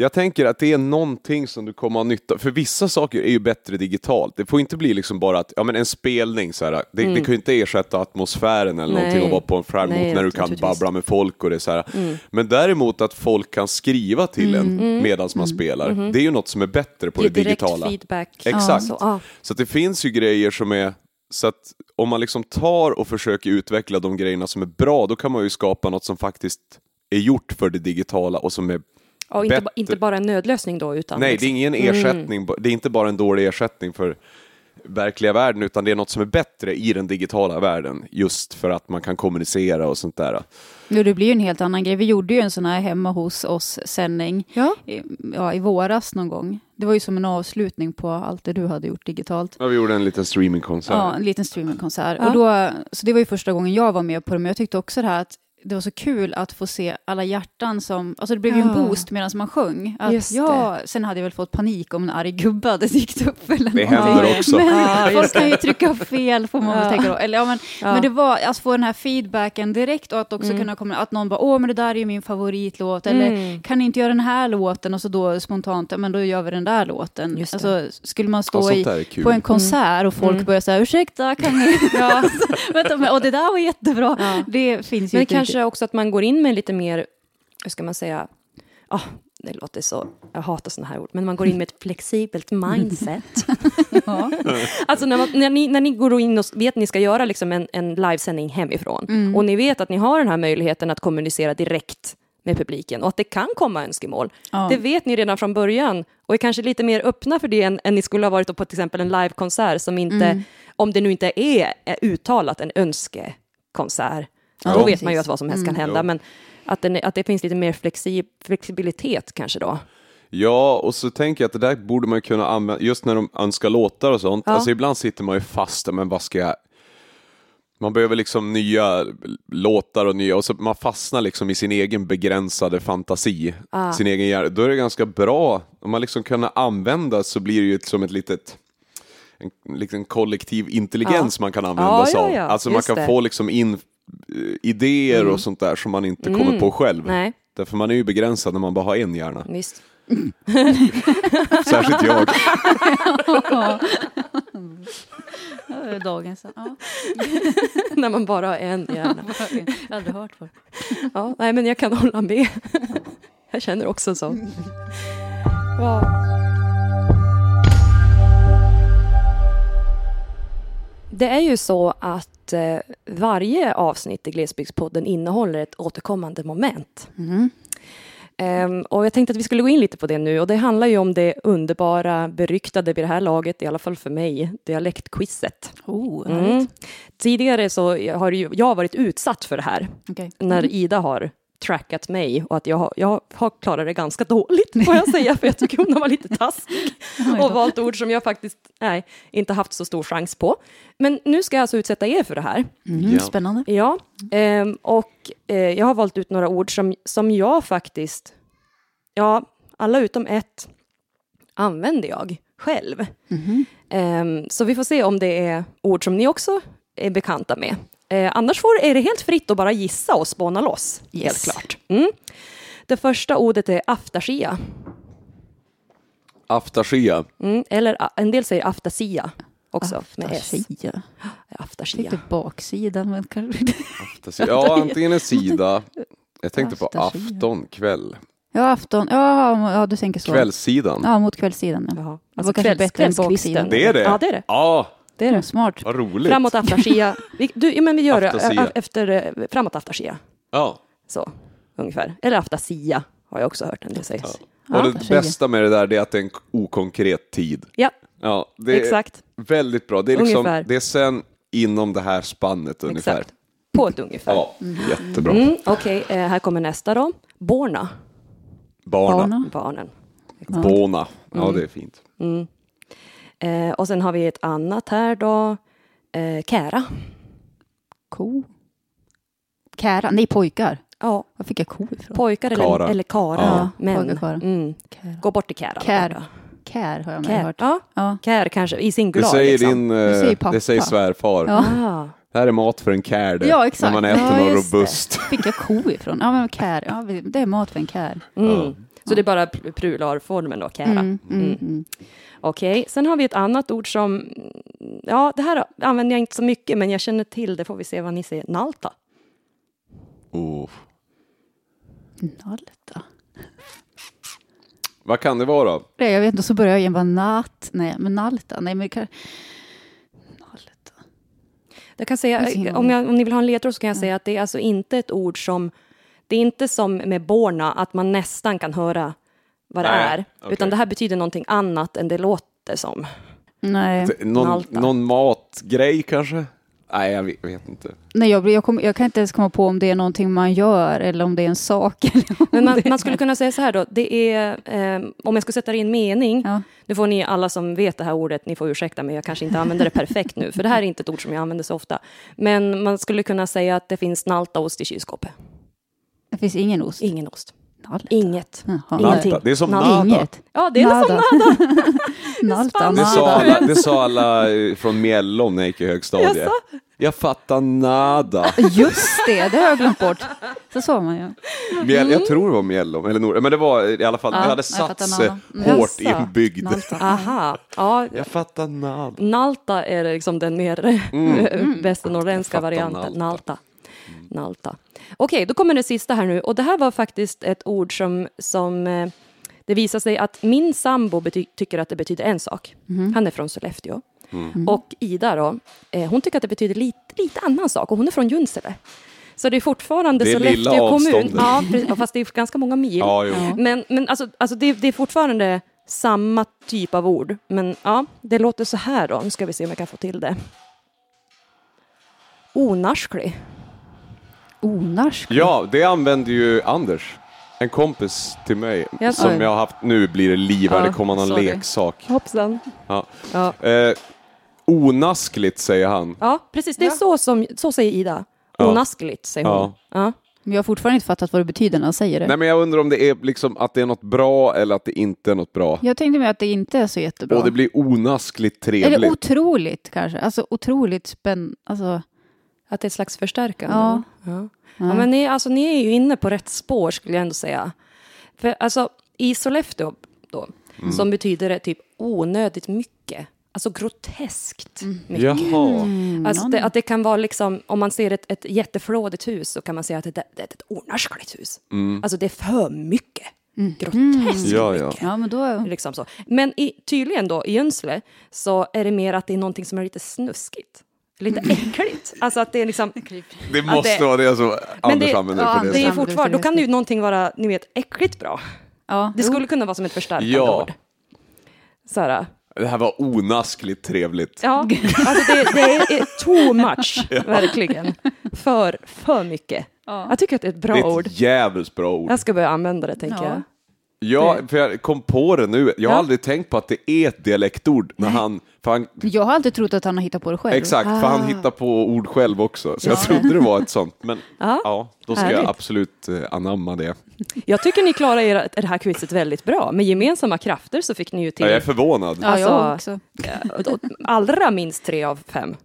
[0.00, 3.30] jag tänker att det är någonting som du kommer ha nytta för vissa saker är
[3.30, 4.36] ju bättre digitalt.
[4.36, 6.82] Det får inte bli liksom bara att, ja men en spelning så här, det,
[7.14, 9.02] det kan ju inte ersätta atmosfären eller Nej.
[9.02, 11.60] någonting och vara på en skärm Nej, när du kan babbla med folk och det
[11.60, 11.84] så här.
[12.30, 14.80] Men däremot att folk kan skriva till Mm.
[14.80, 17.86] en medans man spelar, det är ju något som är bättre på det direkt digitala.
[17.86, 18.46] feedback.
[18.46, 18.84] Exakt.
[18.84, 19.20] Så, ja.
[19.42, 20.94] Så att det finns ju grejer som är
[21.30, 25.16] så att om man liksom tar och försöker utveckla de grejerna som är bra, då
[25.16, 26.60] kan man ju skapa något som faktiskt
[27.10, 28.80] är gjort för det digitala och som är
[29.30, 29.72] Ja, inte, ba- Bättre.
[29.80, 32.90] inte bara en nödlösning då, utan Nej, det är liksom- ingen ersättning, det är inte
[32.90, 34.16] bara en dålig ersättning för
[34.84, 38.70] verkliga världen, utan det är något som är bättre i den digitala världen, just för
[38.70, 40.42] att man kan kommunicera och sånt där.
[40.88, 41.96] Jo, det blir ju en helt annan grej.
[41.96, 44.74] Vi gjorde ju en sån här hemma hos oss-sändning Ja.
[44.86, 45.02] i,
[45.34, 46.60] ja, i våras någon gång.
[46.76, 49.56] Det var ju som en avslutning på allt det du hade gjort digitalt.
[49.58, 50.94] Ja, vi gjorde en liten streamingkonsert.
[50.94, 52.16] Ja, en liten streamingkonsert.
[52.20, 52.26] Ja.
[52.26, 54.56] Och då, så det var ju första gången jag var med på det, men jag
[54.56, 58.14] tyckte också det här att det var så kul att få se alla hjärtan som,
[58.18, 58.74] alltså det blev ju en Ja.
[58.74, 59.96] boost medan man sjöng.
[59.98, 63.26] Att, Just ja, sen hade jag väl fått panik om en arg gubbe hade dykt
[63.26, 63.86] upp eller Det någonting.
[64.14, 64.56] händer också.
[64.56, 66.90] Men Ja, folk kan ju trycka fel får man väl Ja.
[66.90, 67.16] tänka då.
[67.16, 67.92] Eller, ja, men, Ja.
[67.92, 70.58] men det var att få den här feedbacken direkt och att också Mm.
[70.58, 73.62] kunna komma, att någon bara åh men det där är ju min favoritlåt eller Mm.
[73.62, 76.42] kan ni inte göra den här låten och så då spontant, ja men då gör
[76.42, 77.38] vi den där låten.
[77.38, 77.54] Just.
[77.54, 80.44] Alltså skulle man Ja, stå i, på en konsert och folk Mm.
[80.44, 82.22] börjar säga ursäkta kan ni, ja,
[82.74, 84.16] vänta men, och det där var jättebra.
[84.18, 84.42] Ja.
[84.46, 87.06] Det finns ju Men inte kanske också att man går in med lite mer,
[87.64, 88.28] hur ska man säga,
[88.88, 89.00] ah,
[89.42, 92.50] det låter så, jag hatar sådana här ord, men man går in med ett flexibelt
[92.50, 93.22] mindset.
[94.06, 94.30] Ja.
[94.88, 97.24] Alltså när, man, när, ni, när ni går in och vet att ni ska göra
[97.24, 99.36] liksom en, en livesändning hemifrån Mm.
[99.36, 103.08] och ni vet att ni har den här möjligheten att kommunicera direkt med publiken och
[103.08, 104.32] att det kan komma önskemål.
[104.52, 104.66] Ja.
[104.70, 107.80] Det vet ni redan från början och är kanske lite mer öppna för det än,
[107.84, 110.42] än ni skulle ha varit på till exempel en livekonsert som inte, Mm.
[110.76, 114.26] om det nu inte är, är uttalat en önskekonsert,
[114.64, 115.86] Ja, då vet man ju att vad som helst kan Mm.
[115.86, 116.18] hända, men
[116.64, 119.78] att, den, att det finns lite mer flexi, flexibilitet kanske då.
[120.30, 123.28] Ja, och så tänker jag att det där borde man kunna använda, just när de
[123.38, 124.44] önskar låtar och sånt.
[124.46, 124.52] Ja.
[124.52, 126.54] Alltså ibland sitter man ju fast, men vad ska jag...
[127.82, 129.06] Man behöver liksom nya
[129.52, 133.92] låtar och nya, och så man fastnar liksom i sin egen begränsade fantasi, Ah.
[133.92, 134.48] sin egen hjärna.
[134.48, 138.02] Då är det ganska bra, om man liksom kan använda så blir det ju som
[138.02, 138.58] ett litet
[139.64, 142.32] en liten kollektiv intelligens man kan använda Ja, sig ja, av.
[142.32, 143.06] ja, Alltså man kan det.
[143.06, 143.78] få liksom in
[144.28, 147.06] eh, idéer och sånt där som man inte kommer på själv.
[147.06, 149.46] Nej, Därför man är ju begränsad när man bara har en hjärna.
[149.48, 149.82] visst.
[151.66, 152.28] Särskilt jag.
[155.68, 156.76] Ja, Dagens, ja.
[157.96, 159.24] när man bara har en hjärna.
[159.50, 160.48] Jag har aldrig hört för.
[161.14, 162.46] Ja, nej, men jag kan hålla med.
[163.50, 164.36] Jag känner också så.
[165.78, 166.02] Ja.
[171.10, 177.08] Det är ju så att eh, varje avsnitt i Glesbygdspodden innehåller ett återkommande moment.
[177.18, 177.50] Mm.
[178.36, 180.56] Ehm, och jag tänkte att vi skulle gå in lite på det nu och det
[180.56, 184.52] handlar ju om det underbara, beryktade vid det här laget, i alla fall för mig,
[184.64, 185.72] dialektquizet.
[185.86, 186.66] Oh, Mm.
[187.18, 190.30] Tidigare så har jag varit utsatt för det här Okej.
[190.38, 191.30] när Ida har
[191.60, 195.36] trackat mig och att jag har, jag har klarat det ganska dåligt får jag säga
[195.36, 196.94] för jag tycker hon har varit lite taskig
[197.40, 200.56] och valt ord som jag faktiskt nej, inte haft så stor chans på.
[200.98, 202.64] Men nu ska jag alltså utsätta er för det här.
[202.88, 203.20] Mm, Ja.
[203.20, 203.64] Spännande.
[203.66, 203.98] Ja,
[204.32, 205.12] ehm, och
[205.46, 208.34] eh, jag har valt ut några ord som, som jag faktiskt,
[209.14, 209.42] ja,
[209.76, 210.68] alla utom ett
[211.54, 213.06] använder jag själv.
[213.90, 216.60] Ehm, så vi får se om det är ord som ni också
[216.96, 217.76] är bekanta med.
[218.10, 221.02] Eh, annars får, är det helt fritt att bara gissa och spåna loss.
[221.12, 221.42] Helt Yes.
[221.44, 221.78] klart.
[221.88, 222.10] Mm.
[222.86, 224.58] Det första ordet är aftasia.
[226.46, 227.24] Aftasia.
[227.42, 227.64] Mm.
[227.70, 229.30] Eller en del säger aftasia
[229.70, 230.54] också med S.
[230.54, 231.02] Aftasia.
[231.58, 232.10] Aftasia.
[232.10, 233.64] Tänkte baksidan, men kanske...
[234.14, 234.46] Aftasia.
[234.48, 235.82] Ja, antingen en sida.
[236.42, 237.20] Jag tänkte på Aftasia.
[237.36, 238.16] afton, kväll.
[238.52, 239.08] Ja, afton.
[239.10, 240.32] Ja, ja, du tänker så.
[240.32, 241.00] Kvällssidan.
[241.04, 241.88] Ja, mot kvällssidan.
[241.90, 242.02] Ja.
[242.02, 242.18] Jaha.
[242.34, 243.68] Det var kanske bättre än baksidan.
[243.70, 244.00] Det är det?
[244.02, 244.42] Ja, det är det.
[244.46, 244.86] Ja,
[245.20, 245.46] det, är Mm, det.
[245.46, 245.82] smart.
[245.84, 246.28] vad roligt.
[246.32, 247.16] Framåt aftasia.
[247.38, 250.16] Vi, du, ja, men vi gör det efter, framåt aftasia.
[250.50, 250.78] Ja.
[251.08, 251.30] Så,
[251.76, 252.14] ungefär.
[252.22, 254.38] Eller aftasia har jag också hört en del sägs.
[254.68, 257.66] Och det bästa med det där är att det är en okonkret tid.
[257.76, 257.90] Ja,
[258.22, 259.22] Ja, det är exakt.
[259.36, 260.02] väldigt bra.
[260.02, 260.62] Det är, liksom, Ungefär.
[260.62, 263.12] det är sen inom det här spannet ungefär.
[263.20, 263.34] Exakt.
[263.72, 264.32] På ett ungefär.
[264.34, 264.54] Ja,
[264.90, 265.32] jättebra.
[265.32, 267.12] Mm, Okej, eh, här kommer nästa då.
[267.38, 267.88] Borna.
[268.84, 269.16] Barna.
[269.16, 269.44] Barna.
[269.52, 269.90] Barnen.
[270.62, 271.06] Bona.
[271.32, 271.54] Ja, Mm.
[271.54, 272.02] det är fint.
[273.40, 275.56] Eh, och sen har vi ett annat här då.
[276.12, 276.84] Eh, kära.
[278.08, 278.42] Ko.
[279.76, 280.10] Kära.
[280.10, 280.78] Nej, pojkar.
[281.00, 282.16] Ja, Var fick jag ko ifrån?
[282.16, 282.88] pojkar eller, Kara.
[282.88, 283.40] eller kara.
[283.40, 283.96] Ja, män.
[283.96, 284.32] pojkar, kara.
[284.34, 284.74] Mm.
[284.90, 285.14] Kära.
[285.22, 285.80] Gå bort till kära.
[285.80, 286.22] Kär.
[286.64, 287.42] Kär har jag med Kär.
[287.42, 287.56] hört.
[287.60, 288.18] Ja, Ja.
[288.24, 289.28] kär kanske i Det singular.
[289.28, 289.68] säger liksom.
[289.68, 290.52] din, Det eh, säger pappa.
[290.54, 291.46] det säger svärfar.
[291.48, 291.58] Ja.
[291.58, 293.46] Ah, Det här är mat för en kär det.
[293.46, 293.82] Ja, exakt.
[293.94, 294.76] När man äter Ja, något just det.
[294.78, 295.14] robust.
[295.20, 296.18] fick jag ko ifrån?
[296.20, 296.84] Ja, men kär.
[296.88, 298.20] Ja, det är mat för en kär.
[298.36, 298.76] mm.
[299.10, 300.90] Så det är bara pr- prularformen då, kära.
[300.90, 301.84] Mm, mm, mm.
[302.40, 304.28] Okej, sen har vi ett annat ord som,
[305.02, 307.84] ja det här använder jag inte så mycket men jag känner till det, får vi
[307.84, 308.44] se vad ni säger.
[308.48, 308.92] Nalta.
[310.30, 310.70] Oh.
[312.44, 313.02] Nalta.
[315.02, 315.80] Vad kan det vara?
[315.98, 317.70] Nej, jag vet inte, så börjar jag igen bara natt.
[317.72, 318.60] Nej, men nalta.
[318.60, 319.06] Nej, men kan...
[320.38, 320.92] Nalta.
[321.96, 324.16] Jag kan säga, om, jag, om ni vill ha en ledtråd så kan jag säga
[324.16, 325.70] att det är alltså inte ett ord som,
[326.30, 329.14] det är inte som med borna att man nästan kan höra
[329.68, 330.52] vad det Nej, är, okej.
[330.52, 333.06] utan det här betyder någonting annat än det låter som.
[333.60, 334.80] Nej, Någon, Nalta.
[334.80, 336.44] någon matgrej kanske?
[336.92, 337.88] Nej, jag vet, vet inte.
[338.14, 340.52] Nej jag, jag, kom, jag kan inte ens komma på om det är någonting man
[340.52, 342.04] gör eller om det är en sak.
[342.50, 345.42] Men man, det man skulle kunna säga så här då, det är, eh, om jag
[345.42, 346.62] ska sätta det i en mening, Ja.
[346.86, 349.44] nu får ni alla som vet det här ordet, ni får ursäkta mig, jag kanske
[349.44, 351.64] inte använder det perfekt nu, för det här är inte ett ord som jag använder
[351.64, 351.98] så ofta.
[352.36, 355.30] Men man skulle kunna säga att det finns naltaost i kylskåpet.
[356.38, 357.02] Finns ingen ost.
[357.02, 357.54] Ingen ost.
[357.88, 358.06] Nalta.
[358.10, 358.64] Inget.
[358.66, 359.00] Jaha.
[359.00, 359.30] Ingenting.
[359.32, 359.44] Nalta.
[359.44, 359.88] Det är som Nalta.
[359.88, 360.06] nada.
[360.06, 360.40] Inget.
[360.52, 361.66] Ja, det är det som Nada.
[362.42, 363.32] Nalta, Det sa, nada.
[363.32, 366.48] alla, det sa alla eh, från Mjällom när jag gick i högstadiet.
[366.96, 368.54] Jag fattar nada.
[368.70, 370.18] Just det, det har jag glömt bort.
[370.72, 371.28] Så sa man ju.
[371.84, 374.40] Mjäll, jag tror det var Mjällom, eller Nord, men det var i alla fall, Ja,
[374.40, 375.38] det hade satt sig nada.
[375.54, 375.76] Mm.
[375.78, 376.68] hårt inbyggd.
[377.00, 377.56] Aha.
[377.76, 379.12] Ja, Jag fattar nada.
[379.18, 381.82] Nalta är liksom den mer Mm.
[381.82, 383.00] västernorrländska fattar varianten.
[383.02, 383.18] nalta.
[383.18, 383.56] Nalta.
[384.30, 384.76] Nalta.
[385.16, 386.40] Okej, då kommer det sista här nu.
[386.40, 389.08] Och det här var faktiskt ett ord som, som eh,
[389.64, 392.76] det visar sig att min sambo bety- tycker att det betyder en sak.
[393.14, 394.00] Han är från Sollefteå.
[394.68, 395.58] Och Ida då,
[395.90, 398.74] eh, hon tycker att det betyder lite, lite annan sak och hon är från Junsele.
[399.36, 401.38] Så det är fortfarande Det är lilla Sollefteå kommun.
[401.38, 401.88] avståndet.
[401.88, 402.98] Ja, fast det är ganska många mil.
[402.98, 403.24] Ja.
[403.56, 407.36] Men, men alltså, alltså det, det är fortfarande samma typ av ord.
[407.48, 409.20] Men ja, det låter så här då.
[409.24, 410.36] Nu ska vi se om jag kan få till det.
[412.52, 413.36] Onarsklig.
[414.60, 415.30] Onarsk.
[415.30, 417.16] Ja, det använder ju Anders.
[417.58, 419.22] En kompis till mig Jaså?
[419.22, 421.44] som jag har haft, nu blir det liv här, Ja, det kommer någon sorry.
[421.46, 422.04] leksak.
[422.08, 422.58] Hoppsan.
[422.86, 423.06] Ja.
[423.32, 423.94] Ja, Eh,
[424.64, 426.16] onaskligt säger han.
[426.20, 426.76] ja precis.
[426.76, 428.24] Det är så som så säger Ida.
[428.58, 428.66] Ja.
[428.70, 429.56] Onaskligt säger hon.
[429.58, 429.74] Ja.
[430.04, 430.12] Ja.
[430.42, 432.26] Men jag har fortfarande inte fattat vad det betyder när han säger det.
[432.26, 434.84] Nej men jag undrar om det är liksom att det är något bra eller att
[434.84, 435.78] det inte är något bra.
[435.82, 437.38] Jag tänkte mig att det inte är så jättebra.
[437.38, 439.12] Och det blir onaskligt Eller trevligt.
[439.12, 440.18] otroligt kanske.
[440.18, 441.56] Alltså otroligt spännande.
[441.64, 442.02] Alltså,
[442.72, 443.76] Att det är ett slags förstärkande.
[443.76, 444.02] Ja.
[444.24, 444.48] ja.
[444.76, 447.72] ja men ni, alltså, ni är ju inne på rätt spår skulle jag ändå säga.
[448.36, 449.92] För alltså i Sollefteå
[450.30, 450.48] då,
[450.78, 450.92] Mm.
[450.92, 453.26] som betyder det typ onödigt mycket.
[453.52, 455.22] Alltså groteskt mycket.
[455.24, 455.86] Jaha.
[456.26, 459.60] Alltså det, att det kan vara liksom, om man ser ett, ett jätteflådigt hus så
[459.62, 461.60] kan man säga att det, det är ett onarskligt hus.
[462.02, 463.26] Alltså det är för mycket.
[463.78, 464.86] Groteskt Ja, ja.
[464.86, 465.02] mycket.
[465.02, 465.64] ja, men då...
[465.66, 466.04] Liksom så.
[466.26, 468.00] Men i, tydligen då i Jönsle
[468.30, 470.82] så är det mer att det är någonting som är lite snuskigt.
[471.20, 472.14] Lite äckligt.
[472.20, 472.92] Alltså att det är liksom...
[473.52, 475.72] Det måste det- vara det som Anders det- använder ja, för det.
[475.72, 478.40] Det är fortfarande, då kan ju någonting vara, ni vet, äckligt bra.
[478.88, 480.62] Ja, Det skulle kunna vara som ett förstärkande Ja.
[480.62, 480.72] ord.
[481.90, 484.40] Så här, Det här var onaskligt trevligt.
[484.42, 484.58] ja,
[485.06, 487.94] alltså det, det är too much, verkligen.
[488.32, 489.66] För, för mycket.
[489.86, 491.06] Jag tycker att det är ett bra Det är ord.
[491.06, 492.10] ett jävligt bra ord.
[492.10, 493.24] Jag ska börja använda det, tänker Ja.
[493.24, 493.42] jag.
[494.06, 495.74] Ja, för jag kom på det nu.
[495.78, 495.98] Jag har Ja.
[495.98, 499.54] aldrig tänkt på att det är ett dialektord när han, för han Jag har alltid
[499.54, 500.54] trott att han har hittat på det själv.
[500.54, 502.76] Exakt, för han hittar på ord själv också.
[502.78, 503.94] Så jag trodde det var ett sånt.
[504.02, 504.60] Men Ja.
[504.64, 505.38] ja, då ska Härligt.
[505.40, 506.94] jag absolut eh, anamma det.
[507.46, 509.72] Jag tycker ni klarar er, det här quizet väldigt bra.
[509.72, 512.18] Med gemensamma krafter så fick ni ju till Ja, jag är förvånad.
[512.22, 513.00] Ja, jag Alltså- också.
[513.64, 515.56] ja, allra minst tre av fem.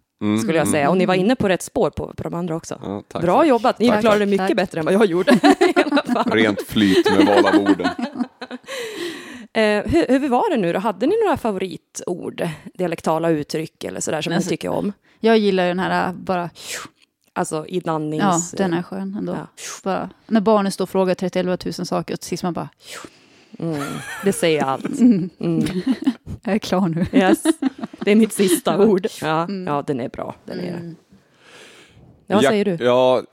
[0.43, 0.89] Skulle jag säga.
[0.89, 2.79] Och ni var inne på rätt spår på, på de andra också.
[2.83, 3.21] Ja, tack.
[3.21, 4.27] Bra jobbat, ni Tack, klarade tack.
[4.27, 4.55] det mycket Tack.
[4.57, 5.31] bättre än vad jag gjorde.
[5.59, 6.31] i alla fall.
[6.31, 7.87] Rent flyt med val av orden.
[9.53, 10.79] Eh, hur, hur var det nu då?
[10.79, 14.93] Hade ni några favoritord, dialektala uttryck eller sådär som ni Alltså- tycker om?
[15.19, 16.49] Jag gillar ju den här äh, bara...
[17.33, 19.33] Alltså i Ja, den är skön ändå.
[19.33, 19.47] Ja.
[19.83, 22.69] Bara, när barnen står och frågar 31 000 saker och till sist man bara...
[23.59, 23.83] Mm,
[24.23, 24.85] det säger allt.
[26.43, 27.05] Jag är klar nu.
[27.19, 27.43] Yes.
[27.99, 29.07] Det är mitt sista ord.
[29.21, 30.35] Ja, ja den är bra.
[30.45, 30.95] Den är det.
[32.27, 32.85] Ja, vad säger du?
[32.85, 33.23] Ja,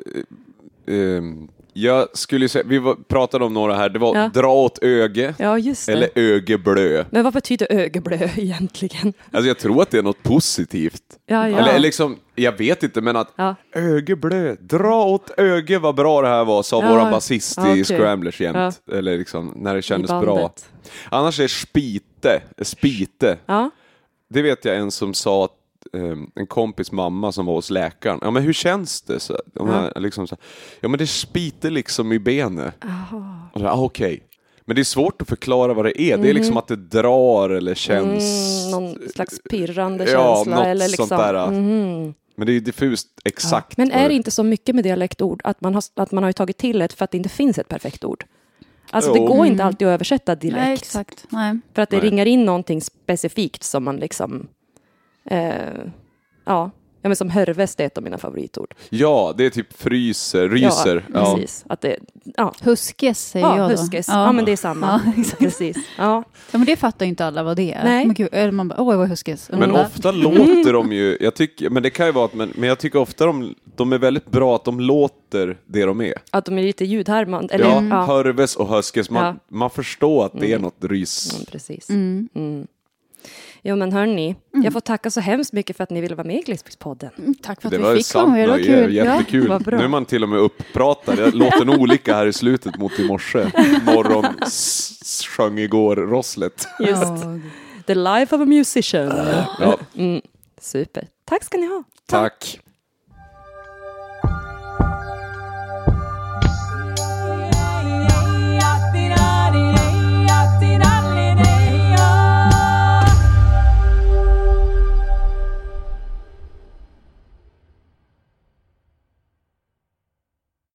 [0.87, 4.29] eh, ehm, jag skulle säga, vi var, pratade om några här, det var Ja.
[4.35, 5.93] dra åt öge Ja, just det.
[5.93, 7.05] eller ögeblö.
[7.11, 9.13] Men vad betyder ögeblö egentligen?
[9.31, 11.03] Alltså jag tror att det är något positivt.
[11.27, 11.59] Ja, ja.
[11.59, 13.29] Eller liksom, jag vet inte men att
[13.75, 18.81] ögeblö, dra åt öge vad bra det här var sa våran basist i Scramblers jämt.
[18.93, 20.53] Eller liksom när det kändes bra.
[21.11, 23.37] Annars är spite, spite,
[24.31, 25.53] det vet jag en som sa att
[26.35, 29.21] en kompis mamma som var hos läkaren, ja men hur känns det?
[29.21, 30.37] Så, de här, liksom så,
[30.81, 32.75] ja men det spiter liksom i benet.
[33.53, 34.23] Och så, ah, Okej.
[34.65, 36.19] Men det är svårt att förklara vad det är.
[36.19, 38.25] Det är liksom att det drar eller känns...
[38.67, 40.57] mm, någon slags pirrande Ja, känsla.
[40.57, 41.51] något eller liksom, sånt där.
[41.51, 42.15] Mhm.
[42.37, 43.77] Men det är diffust exakt.
[43.77, 46.29] Men vad är det inte så mycket med dialektord att man har, att man har
[46.29, 48.25] ju tagit till ett för att det inte finns ett perfekt ord?
[48.91, 49.27] Alltså det Jo.
[49.27, 50.57] går inte alltid att översätta direkt.
[50.57, 51.27] Nej, exakt.
[51.29, 51.59] Nej.
[51.75, 52.11] För att det Nej.
[52.11, 54.47] ringar in någonting specifikt som man liksom...
[55.25, 55.39] Eh,
[56.45, 56.71] ja.
[57.03, 58.75] ja, men som hörväst är ett av mina favoritord.
[58.91, 61.05] Ja, det är typ fryser, ryser.
[61.15, 61.65] Ja, Ja, precis.
[61.69, 61.97] Att det,
[62.37, 63.77] ja, Huskes säger ja jag då.
[63.77, 64.09] huskes.
[64.09, 64.33] Ja.
[64.33, 64.87] men det är samma.
[65.07, 65.39] Ja, exakt.
[65.39, 65.77] Precis.
[65.99, 66.25] Ja.
[66.53, 67.85] Ja, men det fattar ju inte alla vad det är.
[67.85, 68.07] Nej.
[68.07, 69.51] Men gud, eller man bara, oj vad huskes.
[69.51, 69.77] Men Mm.
[69.77, 72.79] ofta låter de ju, jag tycker, men det kan ju vara att, men, men jag
[72.79, 76.15] tycker ofta de, de är väldigt bra att de låter det de är.
[76.31, 77.55] Att de är lite ljudhärmande.
[77.55, 78.05] Eller, ja, ja.
[78.05, 79.35] hörves och höskes, man, Ja.
[79.57, 81.35] man förstår att det är något rys.
[81.35, 81.91] Mm, precis.
[81.91, 82.67] Mm.
[83.65, 83.71] Mm.
[83.71, 86.37] Jo men hörni, jag får tacka så hemskt mycket för att ni ville vara med
[86.37, 87.11] i Glesbygdspodden.
[87.19, 88.37] Mm, Tack för att Det vi var fick sant komma.
[88.39, 88.95] Det var kul.
[88.95, 89.49] jättekul.
[89.49, 89.79] vad bra.
[89.79, 91.35] nu är man till och med upppratad.
[91.67, 93.47] Nog olika här i slutet mot i morse.
[93.87, 94.25] Morgon
[95.37, 96.67] sjöng igår rosslet.
[96.81, 97.03] Just.
[97.03, 97.39] Ja.
[97.87, 99.13] The life of a musician.
[99.61, 100.21] Ja, Mm.
[100.61, 101.07] Super.
[101.25, 101.83] Tack ska ni ha.
[102.07, 102.61] tack.